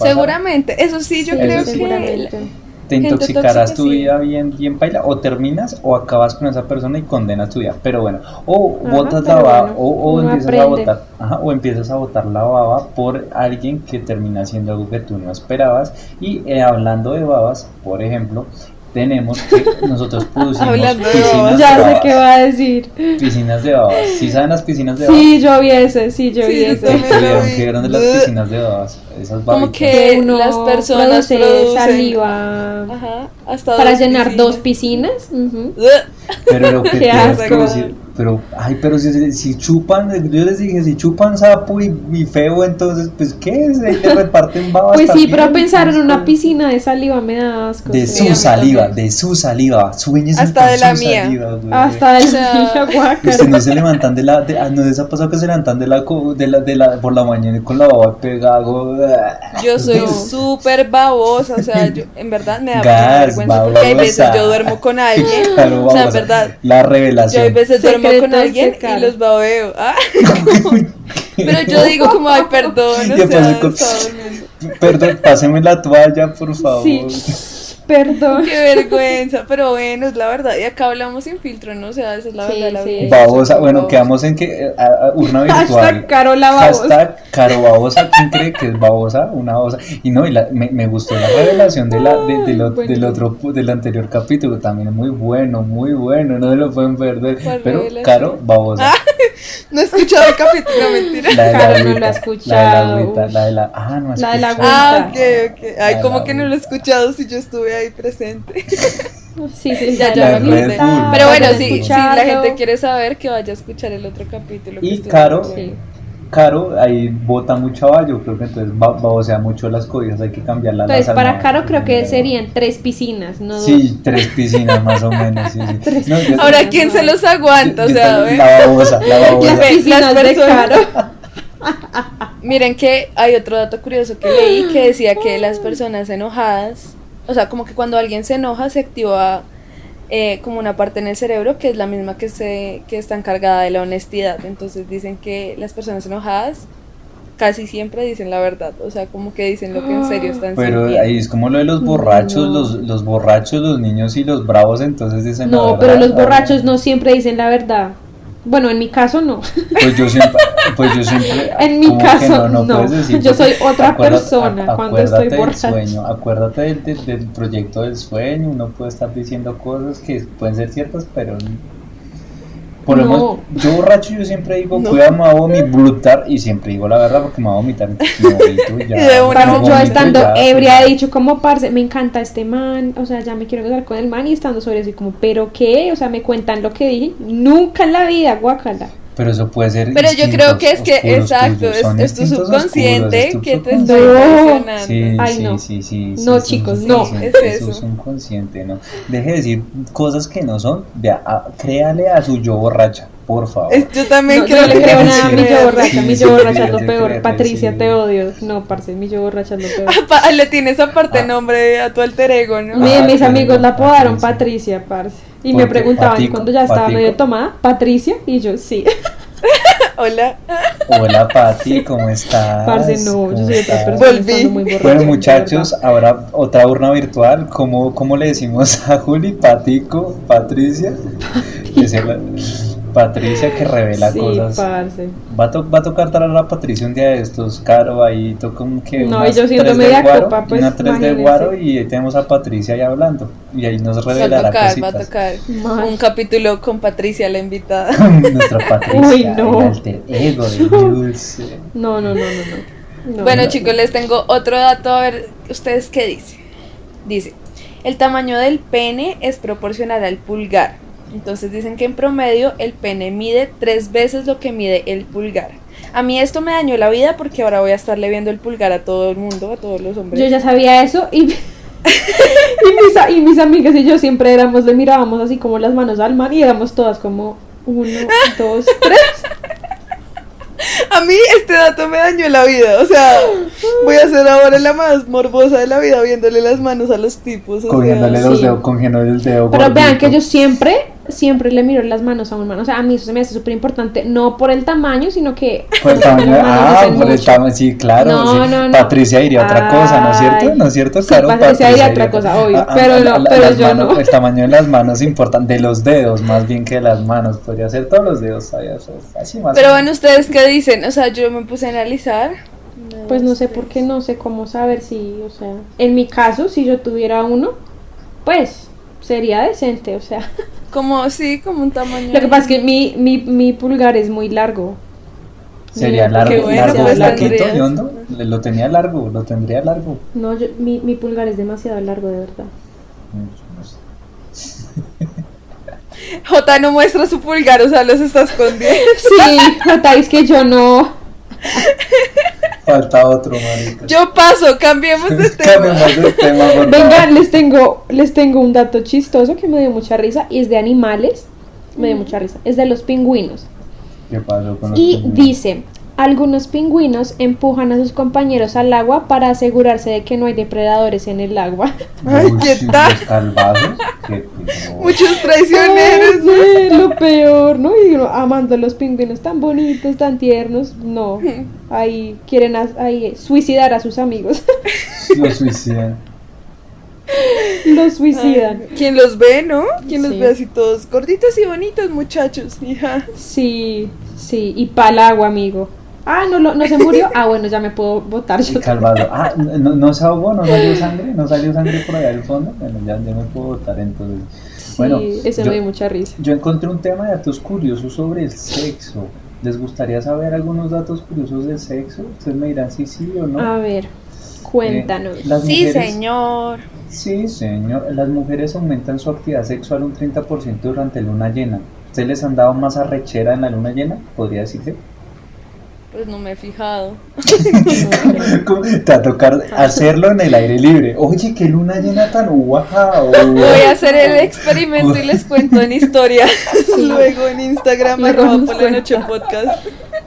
[0.00, 2.48] seguramente, eso sí, yo creo que
[2.88, 7.02] te intoxicarás tu vida bien, bien paila, o terminas o acabas con esa persona y
[7.02, 7.74] condenas tu vida.
[7.82, 11.02] Pero bueno, o botas la baba, o, empiezas a botar,
[11.42, 15.30] o empiezas a botar la baba por alguien que termina haciendo algo que tú no
[15.30, 15.92] esperabas.
[16.20, 18.46] Y eh, hablando de babas, por ejemplo,
[18.92, 22.88] tenemos que nosotros producimos piscinas ya sé qué va a decir.
[23.18, 23.96] Piscinas de babas.
[24.18, 25.20] ¿sí saben las piscinas de babas?
[25.20, 26.86] sí yo vi ese sí yo vi ese.
[27.56, 28.98] ¿qué eran de las piscinas de babas?
[29.20, 35.30] esas como que uno las personas produce saliva Ajá, hasta para llenar dos piscinas.
[36.46, 41.38] pero lo que decir pero, ay, pero si, si, chupan, yo les dije, si chupan
[41.38, 43.80] sapo y, feo, entonces, pues, ¿qué es?
[43.80, 44.96] Ahí reparten babas.
[44.96, 47.92] Pues sí, pero pensar en una piscina de saliva me da asco.
[47.92, 49.92] De su saliva, de su saliva.
[49.92, 51.26] Sueñes Hasta de la mía.
[51.26, 54.40] Saliva, Hasta de la mía, Ustedes no se levantan de la.
[54.40, 56.02] De, ah, no les ha pasado que se levantan de la,
[56.36, 58.96] de la, de la, por la mañana con la baba pegado.
[59.62, 64.28] Yo soy súper babosa, o sea, yo, en verdad me da vergüenza porque hay veces
[64.34, 65.56] yo duermo con alguien.
[65.84, 66.50] o sea, en verdad.
[66.62, 67.42] La revelación.
[67.42, 69.74] Yo hay veces duermo con alguien y los babeo.
[69.78, 69.94] Ah,
[71.36, 73.60] pero yo digo como, ay, perdón, o sea,
[74.80, 76.82] Perdón, páseme la toalla, por favor.
[76.82, 77.06] Sí.
[77.88, 78.44] Perdón.
[78.44, 80.52] Qué vergüenza, pero bueno, es la verdad.
[80.60, 81.88] Y acá hablamos sin filtro, ¿no?
[81.88, 82.70] O sea, esa es la verdad.
[82.70, 83.08] La sí.
[83.10, 85.66] Babosa, bueno, quedamos en que uh, urna virtual.
[85.66, 86.80] Hashtag Caro la babosa.
[86.80, 88.10] Hashtag Caro babosa.
[88.10, 89.30] ¿Quién cree que es babosa?
[89.32, 89.78] Una babosa.
[90.02, 93.04] Y no, y la, me, me, gustó la revelación de la, de, de lo, del
[93.04, 94.58] otro, del anterior capítulo.
[94.58, 96.38] También muy bueno, muy bueno.
[96.38, 97.38] No se lo pueden perder.
[97.64, 98.92] Pero Caro babosa.
[99.70, 101.32] no he escuchado el capítulo, mentira.
[101.34, 103.14] La de la Caro no lo ha escuchado.
[103.14, 105.80] La de la La de la, ah, no La de la Ah, ok, ok.
[105.80, 108.64] Ay, como que no lo he escuchado si yo estuve ahí presente.
[109.54, 113.52] Sí, sí, ya, ya lo Pero bueno, si, si la gente quiere saber, que vaya
[113.52, 114.80] a escuchar el otro capítulo.
[114.82, 115.42] Y Caro,
[116.30, 120.42] Caro, ahí bota mucho yo creo que entonces va, sea mucho las cosas, hay que
[120.42, 120.84] cambiarla.
[120.84, 125.52] Entonces, para Caro creo que serían tres piscinas, no Sí, tres piscinas más o menos.
[126.38, 127.84] Ahora, ¿quién se los aguanta?
[127.84, 129.54] o sea, la babosa, la babosa.
[129.54, 130.76] Las piscinas de Caro.
[132.42, 136.97] Miren que hay otro dato curioso que leí que decía que las personas enojadas
[137.28, 139.42] o sea, como que cuando alguien se enoja se activa
[140.08, 143.14] eh, como una parte en el cerebro que es la misma que, se, que está
[143.16, 144.44] encargada de la honestidad.
[144.46, 146.66] Entonces dicen que las personas enojadas
[147.36, 150.54] casi siempre dicen la verdad, o sea, como que dicen lo que en serio están
[150.56, 154.46] Pero ahí es como lo de los borrachos, los, los borrachos, los niños y los
[154.46, 155.74] bravos, entonces dicen no, la verdad.
[155.74, 157.90] No, pero los borrachos no siempre dicen la verdad.
[158.44, 159.40] Bueno, en mi caso no.
[159.70, 160.40] Pues yo siempre,
[160.76, 162.88] pues yo siempre en mi caso no, no.
[162.88, 165.70] Decir, yo soy otra persona cuando estoy borracho.
[165.70, 170.72] Sueño, acuérdate del, del, proyecto del sueño, uno puede estar diciendo cosas que pueden ser
[170.72, 171.36] ciertas, pero
[172.88, 173.38] por no.
[173.56, 174.88] yo borracho yo siempre digo, no.
[174.88, 177.90] voy a mi vomitar y siempre digo la verdad porque me voy a vomitar.
[177.98, 183.34] ya, yo estando ebria he dicho como parce, me encanta este man, o sea, ya
[183.34, 186.08] me quiero casar con el man y estando sobre así como, pero qué, o sea,
[186.08, 188.88] me cuentan lo que dije, nunca en la vida, guacala.
[189.18, 189.92] Pero eso puede ser.
[189.92, 193.56] Pero yo creo que es que, exacto, es, es tu subconsciente oscuros, es tu que
[193.58, 194.78] te está subconsciente.
[194.78, 194.86] impresionando.
[194.86, 195.58] Sí, Ay, sí, no.
[195.58, 197.04] sí, sí, sí, No, chicos, no.
[197.04, 197.70] subconsciente, Es eso eso.
[197.72, 198.78] es un consciente, ¿no?
[199.08, 199.62] Deje de decir
[199.92, 203.74] cosas que no son, vea, a- créale a su yo borracha, por favor.
[203.74, 206.14] Es- yo también No, creo no le creo nada a mi yo borracha, sí, mi
[206.14, 207.20] yo sí, borracha es lo peor.
[207.22, 207.76] Patricia, sí.
[207.78, 208.32] te odio.
[208.40, 209.88] No, parce, mi yo borracha es lo peor.
[209.88, 211.26] Ah, pa- le tienes aparte Ah.
[211.26, 212.74] nombre a tu alter ego, ¿no?
[212.86, 214.18] Ah, mis amigos la apodaron.
[214.20, 215.16] Patricia, parce.
[215.42, 216.98] Y me preguntaban Patico, cuando ya estaba Patico.
[216.98, 218.84] medio tomada, Patricia, y yo sí.
[219.96, 220.36] Hola.
[220.88, 222.64] Hola Pati, ¿cómo estás?
[222.66, 223.84] Parce, no, yo ¿Cómo soy otra estás?
[223.84, 224.46] persona Volví.
[224.48, 224.82] muy borracha.
[224.84, 229.32] Bueno muchachos, ahora otra urna virtual, ¿cómo, cómo le decimos a Juli?
[229.32, 230.92] Patico, Patricia.
[231.76, 234.56] El- Patricia que revela sí, cosas.
[234.56, 235.08] parce.
[235.38, 238.34] Va a, to- va a tocar traer a Patricia un día de estos, Caro, ahí
[238.34, 241.22] toca un que No, y yo de media guaro, copa, pues, una tres de imagínense.
[241.22, 244.82] guaro y ahí tenemos a Patricia ahí hablando y ahí nos Va a revelará tocar,
[244.84, 245.34] va a tocar.
[245.88, 247.92] Un capítulo con Patricia, la invitada.
[248.08, 249.60] Nuestra Patricia, Uy, no.
[249.60, 251.42] el alter ego de Dulce.
[251.74, 253.16] No, no, no, no, no.
[253.16, 253.22] No.
[253.22, 254.90] Bueno, chicos, les tengo otro dato.
[254.90, 256.38] A ver, ¿ustedes qué dicen?
[257.06, 257.32] Dice:
[257.84, 260.76] el tamaño del pene es proporcional al pulgar.
[261.12, 265.50] Entonces dicen que en promedio el pene mide tres veces lo que mide el pulgar.
[265.92, 268.72] A mí esto me dañó la vida porque ahora voy a estarle viendo el pulgar
[268.72, 270.20] a todo el mundo, a todos los hombres.
[270.20, 274.74] Yo ya sabía eso y, y, mis, y mis amigas y yo siempre éramos, le
[274.74, 277.90] mirábamos así como las manos al mar y éramos todas como uno,
[278.38, 278.98] dos, tres.
[280.90, 282.80] A mí este dato me dañó la vida.
[282.80, 283.20] O sea,
[283.84, 287.18] voy a ser ahora la más morbosa de la vida viéndole las manos a los
[287.18, 287.58] tipos.
[287.58, 288.44] o sea, Cogiéndole los sí.
[288.44, 289.50] dedos, cogiéndole el dedo.
[289.50, 292.58] Pero vean que yo siempre, siempre le miro las manos a un man.
[292.60, 295.34] O sea, a mí eso se me hace súper importante, no por el tamaño, sino
[295.34, 295.66] que...
[295.82, 298.10] Por el tamaño, ah, por el tamaño, sí, claro.
[298.10, 298.50] No, sí.
[298.50, 298.72] no, no.
[298.72, 300.54] Patricia diría otra cosa, ¿no es cierto?
[300.54, 301.28] ¿No es cierto, Sí, Caro?
[301.28, 304.00] Patricia diría otra cosa, obvio, pero no, pero yo manos- no.
[304.00, 307.38] El tamaño de las manos importa, de los dedos más bien que de las manos.
[307.38, 308.88] Podría ser todos los dedos, ¿sabes?
[309.20, 309.56] Así más.
[309.56, 310.84] Pero bueno, ¿ustedes qué dicen?
[310.84, 312.32] O sea, yo me puse a analizar.
[313.08, 315.48] Pues no sé por qué, no sé cómo saber si, o sea...
[315.78, 317.50] En mi caso, si yo tuviera uno,
[318.24, 318.67] pues
[319.00, 320.30] sería decente, o sea...
[320.70, 322.12] Como, sí, como un tamaño.
[322.12, 324.76] Lo que pasa es que mi, mi, mi pulgar es muy largo.
[325.72, 327.90] Sería largo, bueno, largo, pues y hondo.
[328.10, 329.98] Lo tenía largo, lo tendría largo.
[330.12, 332.44] No, yo, mi, mi pulgar es demasiado largo, de verdad.
[336.28, 338.90] J no muestra su pulgar, o sea, los está escondiendo.
[338.96, 340.92] Sí, Jota, es que yo no...
[342.68, 343.86] Falta otro, marica.
[343.86, 345.52] Yo paso, cambiemos de tema.
[345.54, 346.70] Cambiemos de tema, por favor.
[346.70, 350.48] Venga, les tengo, les tengo un dato chistoso que me dio mucha risa y es
[350.48, 351.24] de animales.
[351.76, 352.38] Me dio mucha risa.
[352.44, 353.46] Es de los pingüinos.
[354.10, 355.14] ¿Qué pasó con los Y pingüinos?
[355.14, 355.62] dice,
[355.98, 361.08] algunos pingüinos empujan a sus compañeros al agua para asegurarse de que no hay depredadores
[361.08, 361.74] en el agua.
[362.06, 363.34] Ay, ¿qué tal?
[364.80, 366.16] Muchos traicioneros.
[366.22, 367.72] Ay, sí, lo peor, ¿no?
[367.76, 371.20] Y amando a los pingüinos tan bonitos, tan tiernos, no.
[371.68, 374.44] Ahí quieren ahí, suicidar a sus amigos.
[375.16, 375.96] Los suicidan.
[377.66, 378.62] los suicidan.
[378.70, 379.64] Ay, ¿Quién los ve, no?
[379.88, 382.58] ¿Quién los ve así todos gorditos y bonitos, muchachos?
[382.62, 383.04] Hija.
[383.16, 385.68] Sí, sí, y pa'l agua, amigo.
[386.10, 387.06] Ah, no, lo- no se murió.
[387.14, 388.60] Ah, bueno, ya me puedo votar yo.
[388.60, 389.06] calvado.
[389.10, 390.32] Ah, ¿no, no se ahogó?
[390.32, 391.12] ¿No salió sangre?
[391.14, 392.52] ¿No salió sangre por allá del fondo?
[392.58, 394.20] Bueno, ya, ya me puedo votar entonces.
[394.56, 396.16] Sí, bueno, ese yo- me dio mucha risa.
[396.18, 399.06] Yo encontré un tema de datos curiosos sobre el sexo.
[399.42, 402.02] ¿Les gustaría saber algunos datos curiosos del sexo?
[402.18, 403.38] Ustedes me dirán si sí o no.
[403.38, 403.84] A ver,
[404.42, 405.18] cuéntanos.
[405.18, 406.60] Eh, las Sí, mujeres- señor.
[406.88, 407.86] Sí, señor.
[407.94, 411.60] Las mujeres aumentan su actividad sexual un 30% durante luna llena.
[411.86, 413.98] ¿Ustedes les han dado más arrechera en la luna llena?
[414.16, 414.74] ¿Podría decirse?
[415.98, 416.96] Pues no me he fijado.
[418.84, 420.94] Te va a tocar hacerlo en el aire libre.
[420.96, 423.10] Oye, qué luna llena tan guau.
[423.10, 426.28] Voy a hacer el experimento y les cuento en historia.
[426.78, 429.26] Luego en Instagram, arroba por la noche cuenta.
[429.26, 429.66] podcast.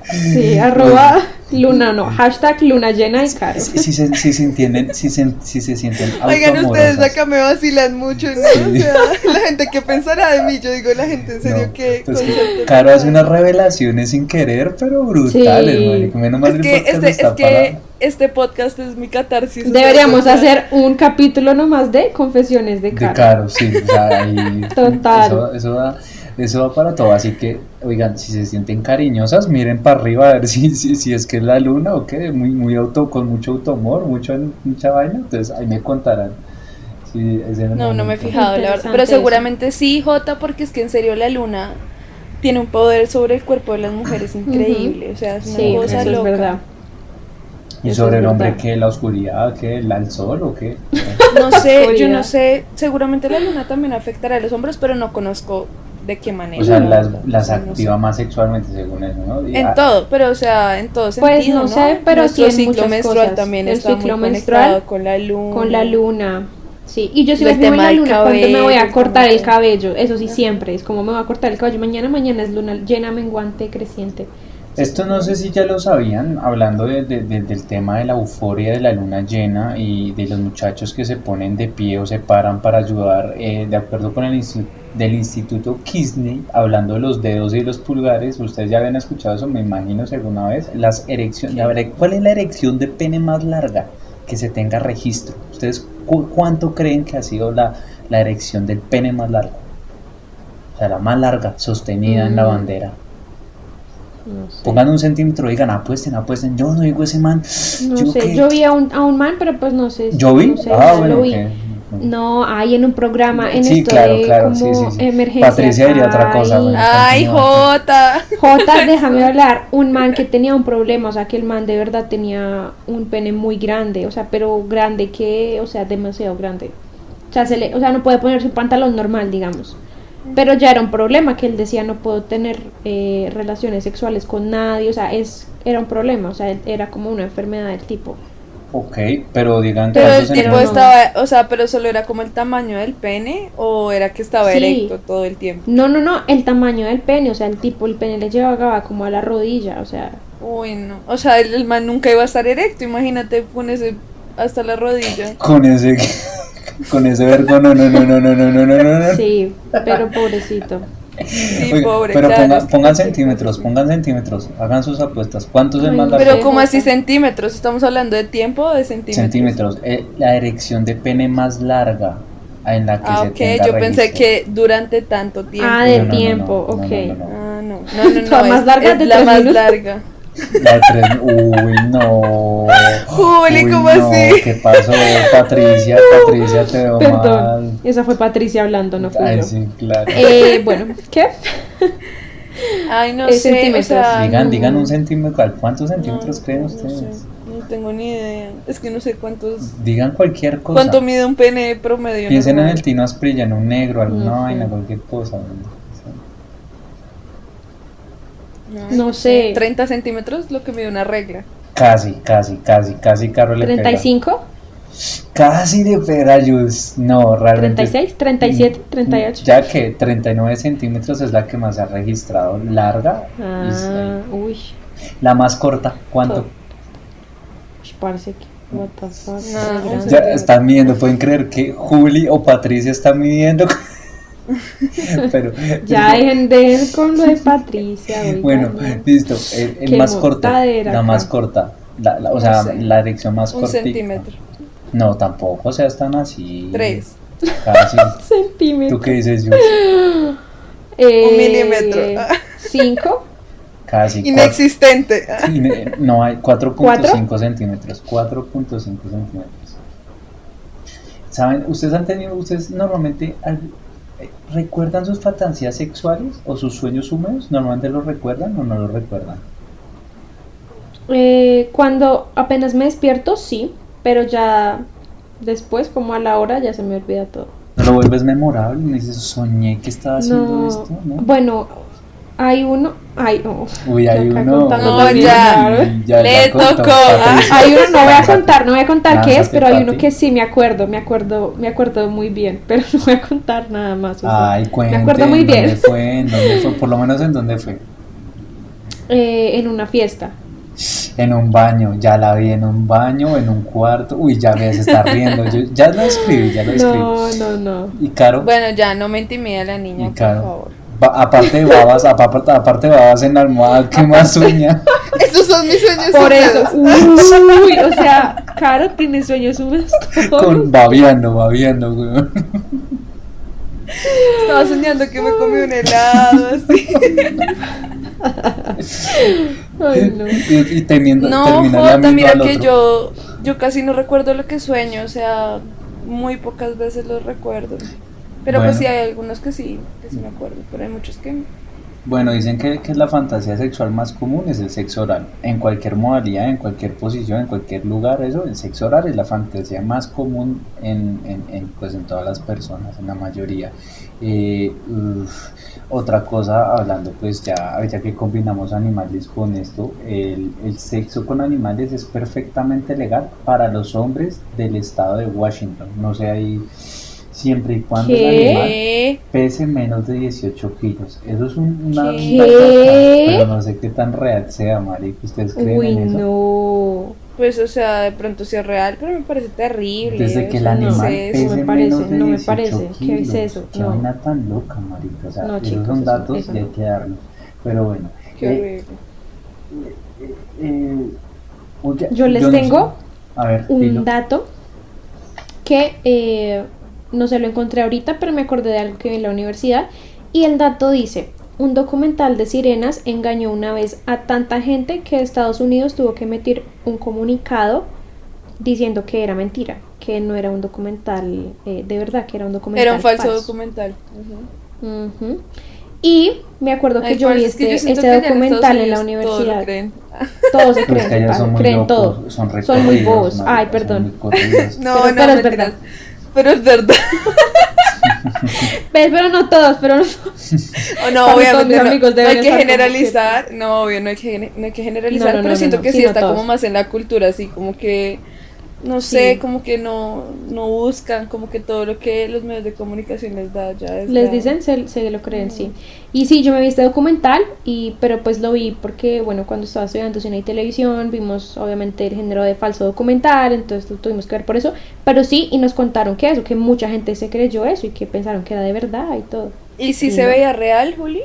[0.09, 1.21] Sí, arroba
[1.51, 3.59] luna, no, hashtag luna llena y caro.
[3.59, 7.37] Si, si se, si se entienden, si se, si se sienten Oigan, ustedes acá me
[7.39, 8.35] vacilan mucho, ¿no?
[8.53, 8.79] Sí.
[8.79, 8.93] O sea,
[9.33, 12.21] la gente que pensará de mí, yo digo, la gente en serio No, que pues
[12.21, 15.80] que Caro hace unas revelaciones sin querer, pero brutales, Sí.
[16.13, 19.71] Menos mal Es que este, es que este podcast es mi catarsis.
[19.71, 23.13] Deberíamos sea, hacer un capítulo nomás de confesiones de De caro.
[23.13, 23.71] caro, sí.
[23.75, 25.25] O sea, ahí, Total.
[25.27, 25.97] Eso, eso, va,
[26.37, 27.11] eso va para todo.
[27.11, 31.13] Así que, oigan, si se sienten cariñosas, miren para arriba a ver si, si, si
[31.13, 32.31] es que es la luna o qué.
[32.31, 35.15] Muy, muy auto, con mucho automor, mucho, mucha vaina.
[35.15, 36.31] Entonces ahí me contarán.
[37.13, 37.41] Sí,
[37.75, 38.89] No, no me he fijado, la verdad.
[38.91, 39.11] Pero eso.
[39.13, 41.71] seguramente sí, Jota, porque es que en serio la luna
[42.41, 45.11] tiene un poder sobre el cuerpo de las mujeres increíble.
[45.13, 46.29] O sea, es una Sí, cosa eso es loca.
[46.29, 46.55] verdad.
[47.83, 48.75] ¿Y Eso sobre es el hombre qué?
[48.75, 49.55] ¿La oscuridad?
[49.55, 49.77] ¿Qué?
[49.77, 50.77] ¿El al sol o qué?
[51.39, 52.65] No sé, yo no sé.
[52.75, 55.67] Seguramente la luna también afectará a los hombres, pero no conozco
[56.05, 56.61] de qué manera.
[56.61, 59.47] O sea, la las, las no activa más sexualmente según eso, ¿no?
[59.47, 61.35] Y, En ah, todo, pero o sea, en todo sentido.
[61.35, 63.35] Pues no sé, pero Nuestro sí en ciclo muchas menstrual cosas.
[63.35, 65.53] también El está ciclo muy menstrual conectado con la luna.
[65.55, 66.47] Con la luna.
[66.85, 69.41] Sí, y yo sí El me en la luna cuando me voy a cortar el
[69.41, 69.95] cabello.
[69.95, 70.73] Eso sí, siempre.
[70.73, 71.79] Es como me voy a cortar el cabello.
[71.79, 74.27] Mañana, mañana es luna llena, menguante, creciente.
[74.77, 78.13] Esto no sé si ya lo sabían, hablando de- de- de- del tema de la
[78.13, 82.05] euforia de la luna llena y de los muchachos que se ponen de pie o
[82.05, 86.99] se paran para ayudar, eh, de acuerdo con el instituto del Instituto Kisney, hablando de
[86.99, 90.69] los dedos y los pulgares, ustedes ya habían escuchado eso, me imagino, si alguna vez,
[90.73, 91.55] las erecciones,
[91.97, 93.87] ¿cuál es la erección de pene más larga
[94.31, 95.35] que se tenga registro?
[95.51, 97.73] ¿Ustedes cu- cuánto creen que ha sido la,
[98.09, 99.51] la erección del pene más largo?
[100.73, 102.47] O sea, la más larga, sostenida en la Mm.
[102.47, 102.91] bandera.
[104.25, 104.63] No sé.
[104.63, 106.55] Pongan un centímetro y digan, apuesten, apuesten.
[106.57, 107.43] Yo no digo ese man.
[107.89, 108.35] No yo sé, qué".
[108.35, 110.11] yo vi a un, a un man, pero pues no sé.
[110.13, 110.47] ¿Yo vi?
[110.47, 111.35] No sé, ah, no bueno, lo vi.
[111.99, 114.97] No, hay en un programa, en Sí, esto claro, de claro, como sí, sí, sí.
[114.99, 115.49] emergencias.
[115.49, 116.77] Patricia diría otra cosa, bueno.
[116.79, 117.25] Ay.
[117.25, 118.25] Jota.
[118.39, 119.65] Jota, déjame hablar.
[119.71, 123.05] Un man que tenía un problema, o sea, que el man de verdad tenía un
[123.05, 126.71] pene muy grande, o sea, pero grande que, o sea, demasiado grande.
[127.29, 129.75] O sea, se le, o sea, no puede ponerse un pantalón normal, digamos.
[130.35, 134.49] Pero ya era un problema que él decía no puedo tener eh, relaciones sexuales con
[134.49, 138.15] nadie, o sea, es era un problema, o sea, era como una enfermedad del tipo.
[138.73, 138.97] Ok,
[139.33, 142.93] pero digan Pero el tipo estaba, o sea, pero solo era como el tamaño del
[142.93, 144.57] pene o era que estaba Sí.
[144.57, 145.63] erecto todo el tiempo.
[145.67, 148.83] No, no, no, el tamaño del pene, o sea, el tipo, el pene le llevaba
[148.83, 150.11] como a la rodilla, o sea,
[150.41, 150.99] Uy, no.
[151.07, 152.83] O sea, el, el man nunca iba a estar erecto.
[152.83, 153.95] Imagínate, ponerse
[154.37, 155.35] hasta la rodilla.
[155.37, 155.97] Con ese.
[156.89, 159.15] Con ese verbo, no, no, no, no, no, no, no, no, no.
[159.15, 159.53] sí,
[159.85, 160.81] pero pobrecito.
[161.27, 162.13] Sí, Oiga, pobre.
[162.13, 165.47] pero claro, ponga- es que- pongan centímetros, pongan centímetros, hagan sus apuestas.
[165.51, 166.17] ¿Cuántos es más largo?
[166.17, 169.15] Pero como así centímetros, estamos hablando de tiempo o de centímetros.
[169.15, 169.77] Centímetros.
[169.83, 172.17] Eh, la erección de pene más larga
[172.65, 175.69] en la que Ah, se ok, tenga yo pensé que durante tanto tiempo.
[175.71, 176.91] Ah, de No, no, no, tiempo, no, no, ok.
[176.91, 177.25] no, no, no.
[177.25, 178.29] Ah, no, no, no, no.
[178.29, 179.53] La más es- larga es de la tres más minutos.
[179.63, 180.01] larga.
[180.61, 181.05] La de tres.
[181.21, 182.67] Uy, no.
[183.07, 184.41] Juli, Uy, ¿cómo no, así?
[184.43, 184.91] ¿Qué pasó,
[185.31, 185.97] Patricia?
[186.25, 187.60] Patricia, te veo Perdón, mal.
[187.89, 189.43] Esa fue Patricia hablando, no fui Ay, yo.
[189.43, 190.11] sí, claro.
[190.15, 191.27] Eh, bueno, ¿qué?
[192.89, 193.49] Ay, no Eh, sé.
[193.51, 193.85] centímetros.
[193.85, 195.55] O sea, digan, no, digan un centímetro.
[195.59, 196.99] ¿Cuántos centímetros no, creen no ustedes?
[196.99, 197.05] sé,
[197.47, 198.51] no tengo ni idea.
[198.67, 199.83] Es que no sé cuántos.
[199.83, 200.75] Digan cualquier cosa.
[200.81, 202.29] ¿Cuánto mide un pene promedio?
[202.29, 204.41] Piensen en el Tino Asprilla, en un negro, alguna No sé.
[204.41, 205.37] vaina, cualquier cosa.
[208.91, 209.51] No sé.
[209.53, 211.43] 30 centímetros, lo que mide una regla.
[211.73, 213.89] Casi, casi, casi, casi Carol le pega.
[213.91, 214.39] ¿35?
[215.33, 216.93] Casi de Perayus.
[216.97, 217.83] No, realmente.
[217.83, 218.15] ¿36?
[218.17, 218.77] ¿37?
[218.91, 219.43] ¿38?
[219.43, 223.27] Ya que 39 centímetros es la que más ha registrado larga.
[223.41, 224.57] Ah, eh, uy.
[225.21, 226.45] la más corta, ¿cuánto?
[227.99, 228.45] Parece que.
[228.75, 229.35] What the fuck.
[229.35, 230.09] No, qué un grande.
[230.09, 233.67] Ya están midiendo, pueden creer que Juli o Patricia están midiendo.
[235.31, 235.51] Pero,
[235.85, 238.21] Ya dejen de ir con lo de Patricia.
[238.21, 238.81] oigan, Bueno, no.
[239.05, 239.35] listo.
[239.79, 240.49] El, más corto.
[240.49, 241.73] La más corta.
[242.01, 242.75] La, la- o No sea, sé.
[242.81, 243.81] la erección más Un corta.
[243.81, 244.33] centímetro.
[244.93, 246.69] No, tampoco, o sea, están así.
[246.71, 247.15] Tres.
[247.65, 247.97] Casi.
[248.21, 248.97] Centímetro.
[248.97, 249.51] ¿Tú qué dices, yo?
[250.97, 252.01] Eh, Un milímetro.
[252.57, 253.23] ¿Cinco?
[253.85, 254.19] Casi.
[254.27, 255.25] Inexistente.
[255.25, 257.37] cuatro- no, hay 4.5 ¿Cuatro?
[257.39, 258.03] centímetros.
[258.05, 259.49] 4.5 centímetros.
[261.31, 261.63] ¿Saben?
[261.67, 263.61] ¿Ustedes han tenido, ustedes normalmente al-
[264.19, 267.49] eh, recuerdan sus fantasías sexuales o sus sueños húmedos?
[267.51, 269.37] ¿Normalmente los recuerdan o no los recuerdan?
[271.07, 273.73] Eh, cuando apenas me despierto, sí,
[274.03, 274.79] pero ya
[275.41, 277.47] después, como a la hora, ya se me olvida todo.
[277.75, 278.81] ¿No lo vuelves memorable?
[278.83, 281.15] Me dices, soñé que estaba haciendo No, esto, ¿no?
[281.15, 281.67] bueno,
[282.37, 284.43] hay uno, hay, oh, Uy, hay uno.
[284.43, 285.69] No, ya.
[285.69, 286.89] Le ya contó, tocó.
[286.89, 287.55] Patricia.
[287.55, 289.97] Hay uno, no voy a contar, no voy a contar qué es, pero hay uno
[289.97, 293.69] que sí me acuerdo, me acuerdo, me acuerdo muy bien, pero no voy a contar
[293.71, 294.17] nada más.
[294.17, 295.65] o sea, Ay, cuente, me acuerdo muy ¿en bien.
[295.67, 296.19] ¿Dónde fue?
[296.19, 296.71] ¿En dónde fue?
[296.73, 297.77] Por lo menos en dónde fue.
[299.09, 300.31] Eh, en una fiesta.
[301.17, 304.15] En un baño, ya la vi en un baño, en un cuarto.
[304.17, 305.43] Uy, ya ves, se está riendo.
[305.45, 306.97] Yo, ya lo escribí, ya lo escribí.
[306.97, 307.89] No, no, no.
[307.99, 310.67] Y Caro, Bueno, ya no me intimida la niña, Y por favor.
[310.99, 314.81] ba- aparte de babas, aparte, aparte de babas en la almohada, ¿qué más sueña?
[315.19, 319.91] Estos son mis sueños Por eso, uy, o sea, Caro tiene sueños húmedos
[320.29, 322.31] Con los babeando, babeando, weón.
[324.41, 326.87] Estaba soñando que me comí un helado, así.
[329.79, 330.27] Ay, no.
[330.27, 332.61] Y, y temiendo, No, Jota, mira que otro.
[332.61, 333.13] yo,
[333.43, 335.59] yo casi no recuerdo lo que sueño, o sea,
[336.05, 337.77] muy pocas veces lo recuerdo.
[338.43, 338.69] Pero Bueno.
[338.69, 341.45] pues sí hay algunos que sí, que sí me acuerdo, pero hay muchos que no.
[342.03, 345.35] Bueno, dicen que, que la fantasía sexual más común es el sexo oral.
[345.43, 349.23] En cualquier modalidad, en cualquier posición, en cualquier lugar, eso, el sexo oral es la
[349.23, 353.71] fantasía más común en, en, en, pues, en todas las personas, en la mayoría.
[354.19, 354.71] Eh,
[355.89, 361.41] otra cosa, hablando pues ya, ahorita que combinamos animales con esto, el, el, sexo con
[361.41, 365.89] animales es perfectamente legal para los hombres del estado de Washington.
[365.99, 366.61] No sé ahí
[367.31, 371.19] siempre y cuando el animal pese menos de 18 kilos.
[371.25, 373.25] Eso es una ¿Qué?
[373.27, 375.15] pero no sé qué tan real sea, Mari.
[375.23, 376.17] ¿Ustedes creen Uy, en eso?
[376.17, 377.20] no.
[377.37, 380.17] Pues, o sea, de pronto sí es real, pero me parece terrible.
[380.19, 382.31] Desde que el eso, no animal sé, pese no me parece, menos de no me
[382.31, 382.87] 18 parece.
[382.99, 383.63] ¿Qué es eso?
[383.71, 383.89] Qué No.
[383.89, 385.27] vaina tan loca, marica.
[385.27, 387.17] O sea, No, esos chicos, son eso- datos eso y hay que darlos.
[387.63, 388.09] Pero bueno.
[388.37, 388.83] Qué eh,
[389.71, 389.95] horrible.
[390.61, 391.09] eh,
[391.83, 392.59] oye, Yo les no sé.
[392.59, 392.93] tengo
[393.35, 394.03] A ver, un dilo.
[394.03, 394.47] dato
[395.63, 396.63] que eh,
[397.11, 399.87] no se lo encontré ahorita, pero me acordé de algo que vi en la universidad.
[400.33, 401.29] Y el dato dice,
[401.61, 406.23] un documental de sirenas engañó una vez a tanta gente que Estados Unidos tuvo que
[406.23, 407.83] emitir un comunicado
[408.57, 412.53] diciendo que era mentira, que no era un documental eh, de verdad, que era un
[412.53, 413.93] documental Era un falso documental.
[414.81, 414.87] Ujú.
[415.27, 415.41] Ujú.
[416.01, 418.89] Y me acuerdo que Ay, yo vi es que yo este, este en documental en
[418.89, 419.63] la todo universidad.
[419.63, 419.93] creen.
[420.51, 422.29] Todos se Pero es creen, que son muy creen locos, todo.
[422.31, 423.39] son Son muy bobos.
[423.45, 424.13] Ay, perdón.
[424.23, 424.49] No, Pero-
[424.79, 425.43] no, pero es mentiras.
[425.43, 425.73] verdad.
[426.33, 426.95] Pero es verdad.
[428.91, 433.51] Pero no todos, pero no O no, obviamente no, amigos no deben hay que generalizar.
[433.51, 435.41] No, obvio, no hay que, no hay que generalizar.
[435.41, 438.19] Pero siento que sí, está como más en la cultura, así como que.
[438.83, 439.39] No sé, Sí.
[439.39, 443.53] como que no, no buscan, como que todo lo que los medios de comunicación les
[443.53, 445.71] da ya es Les dicen, se, se lo creen, sí.
[446.13, 449.65] Y sí, yo me vi este documental, y, pero pues lo vi porque, bueno, cuando
[449.65, 454.25] estaba estudiando cine y televisión, vimos obviamente el género de falso documental, entonces lo tuvimos
[454.25, 454.73] que ver por eso.
[455.05, 458.07] Pero sí, y nos contaron que eso, que mucha gente se creyó eso y que
[458.07, 459.51] pensaron que era de verdad y todo.
[459.77, 460.29] ¿Y si se ¿no?
[460.29, 461.21] veía real, Juli?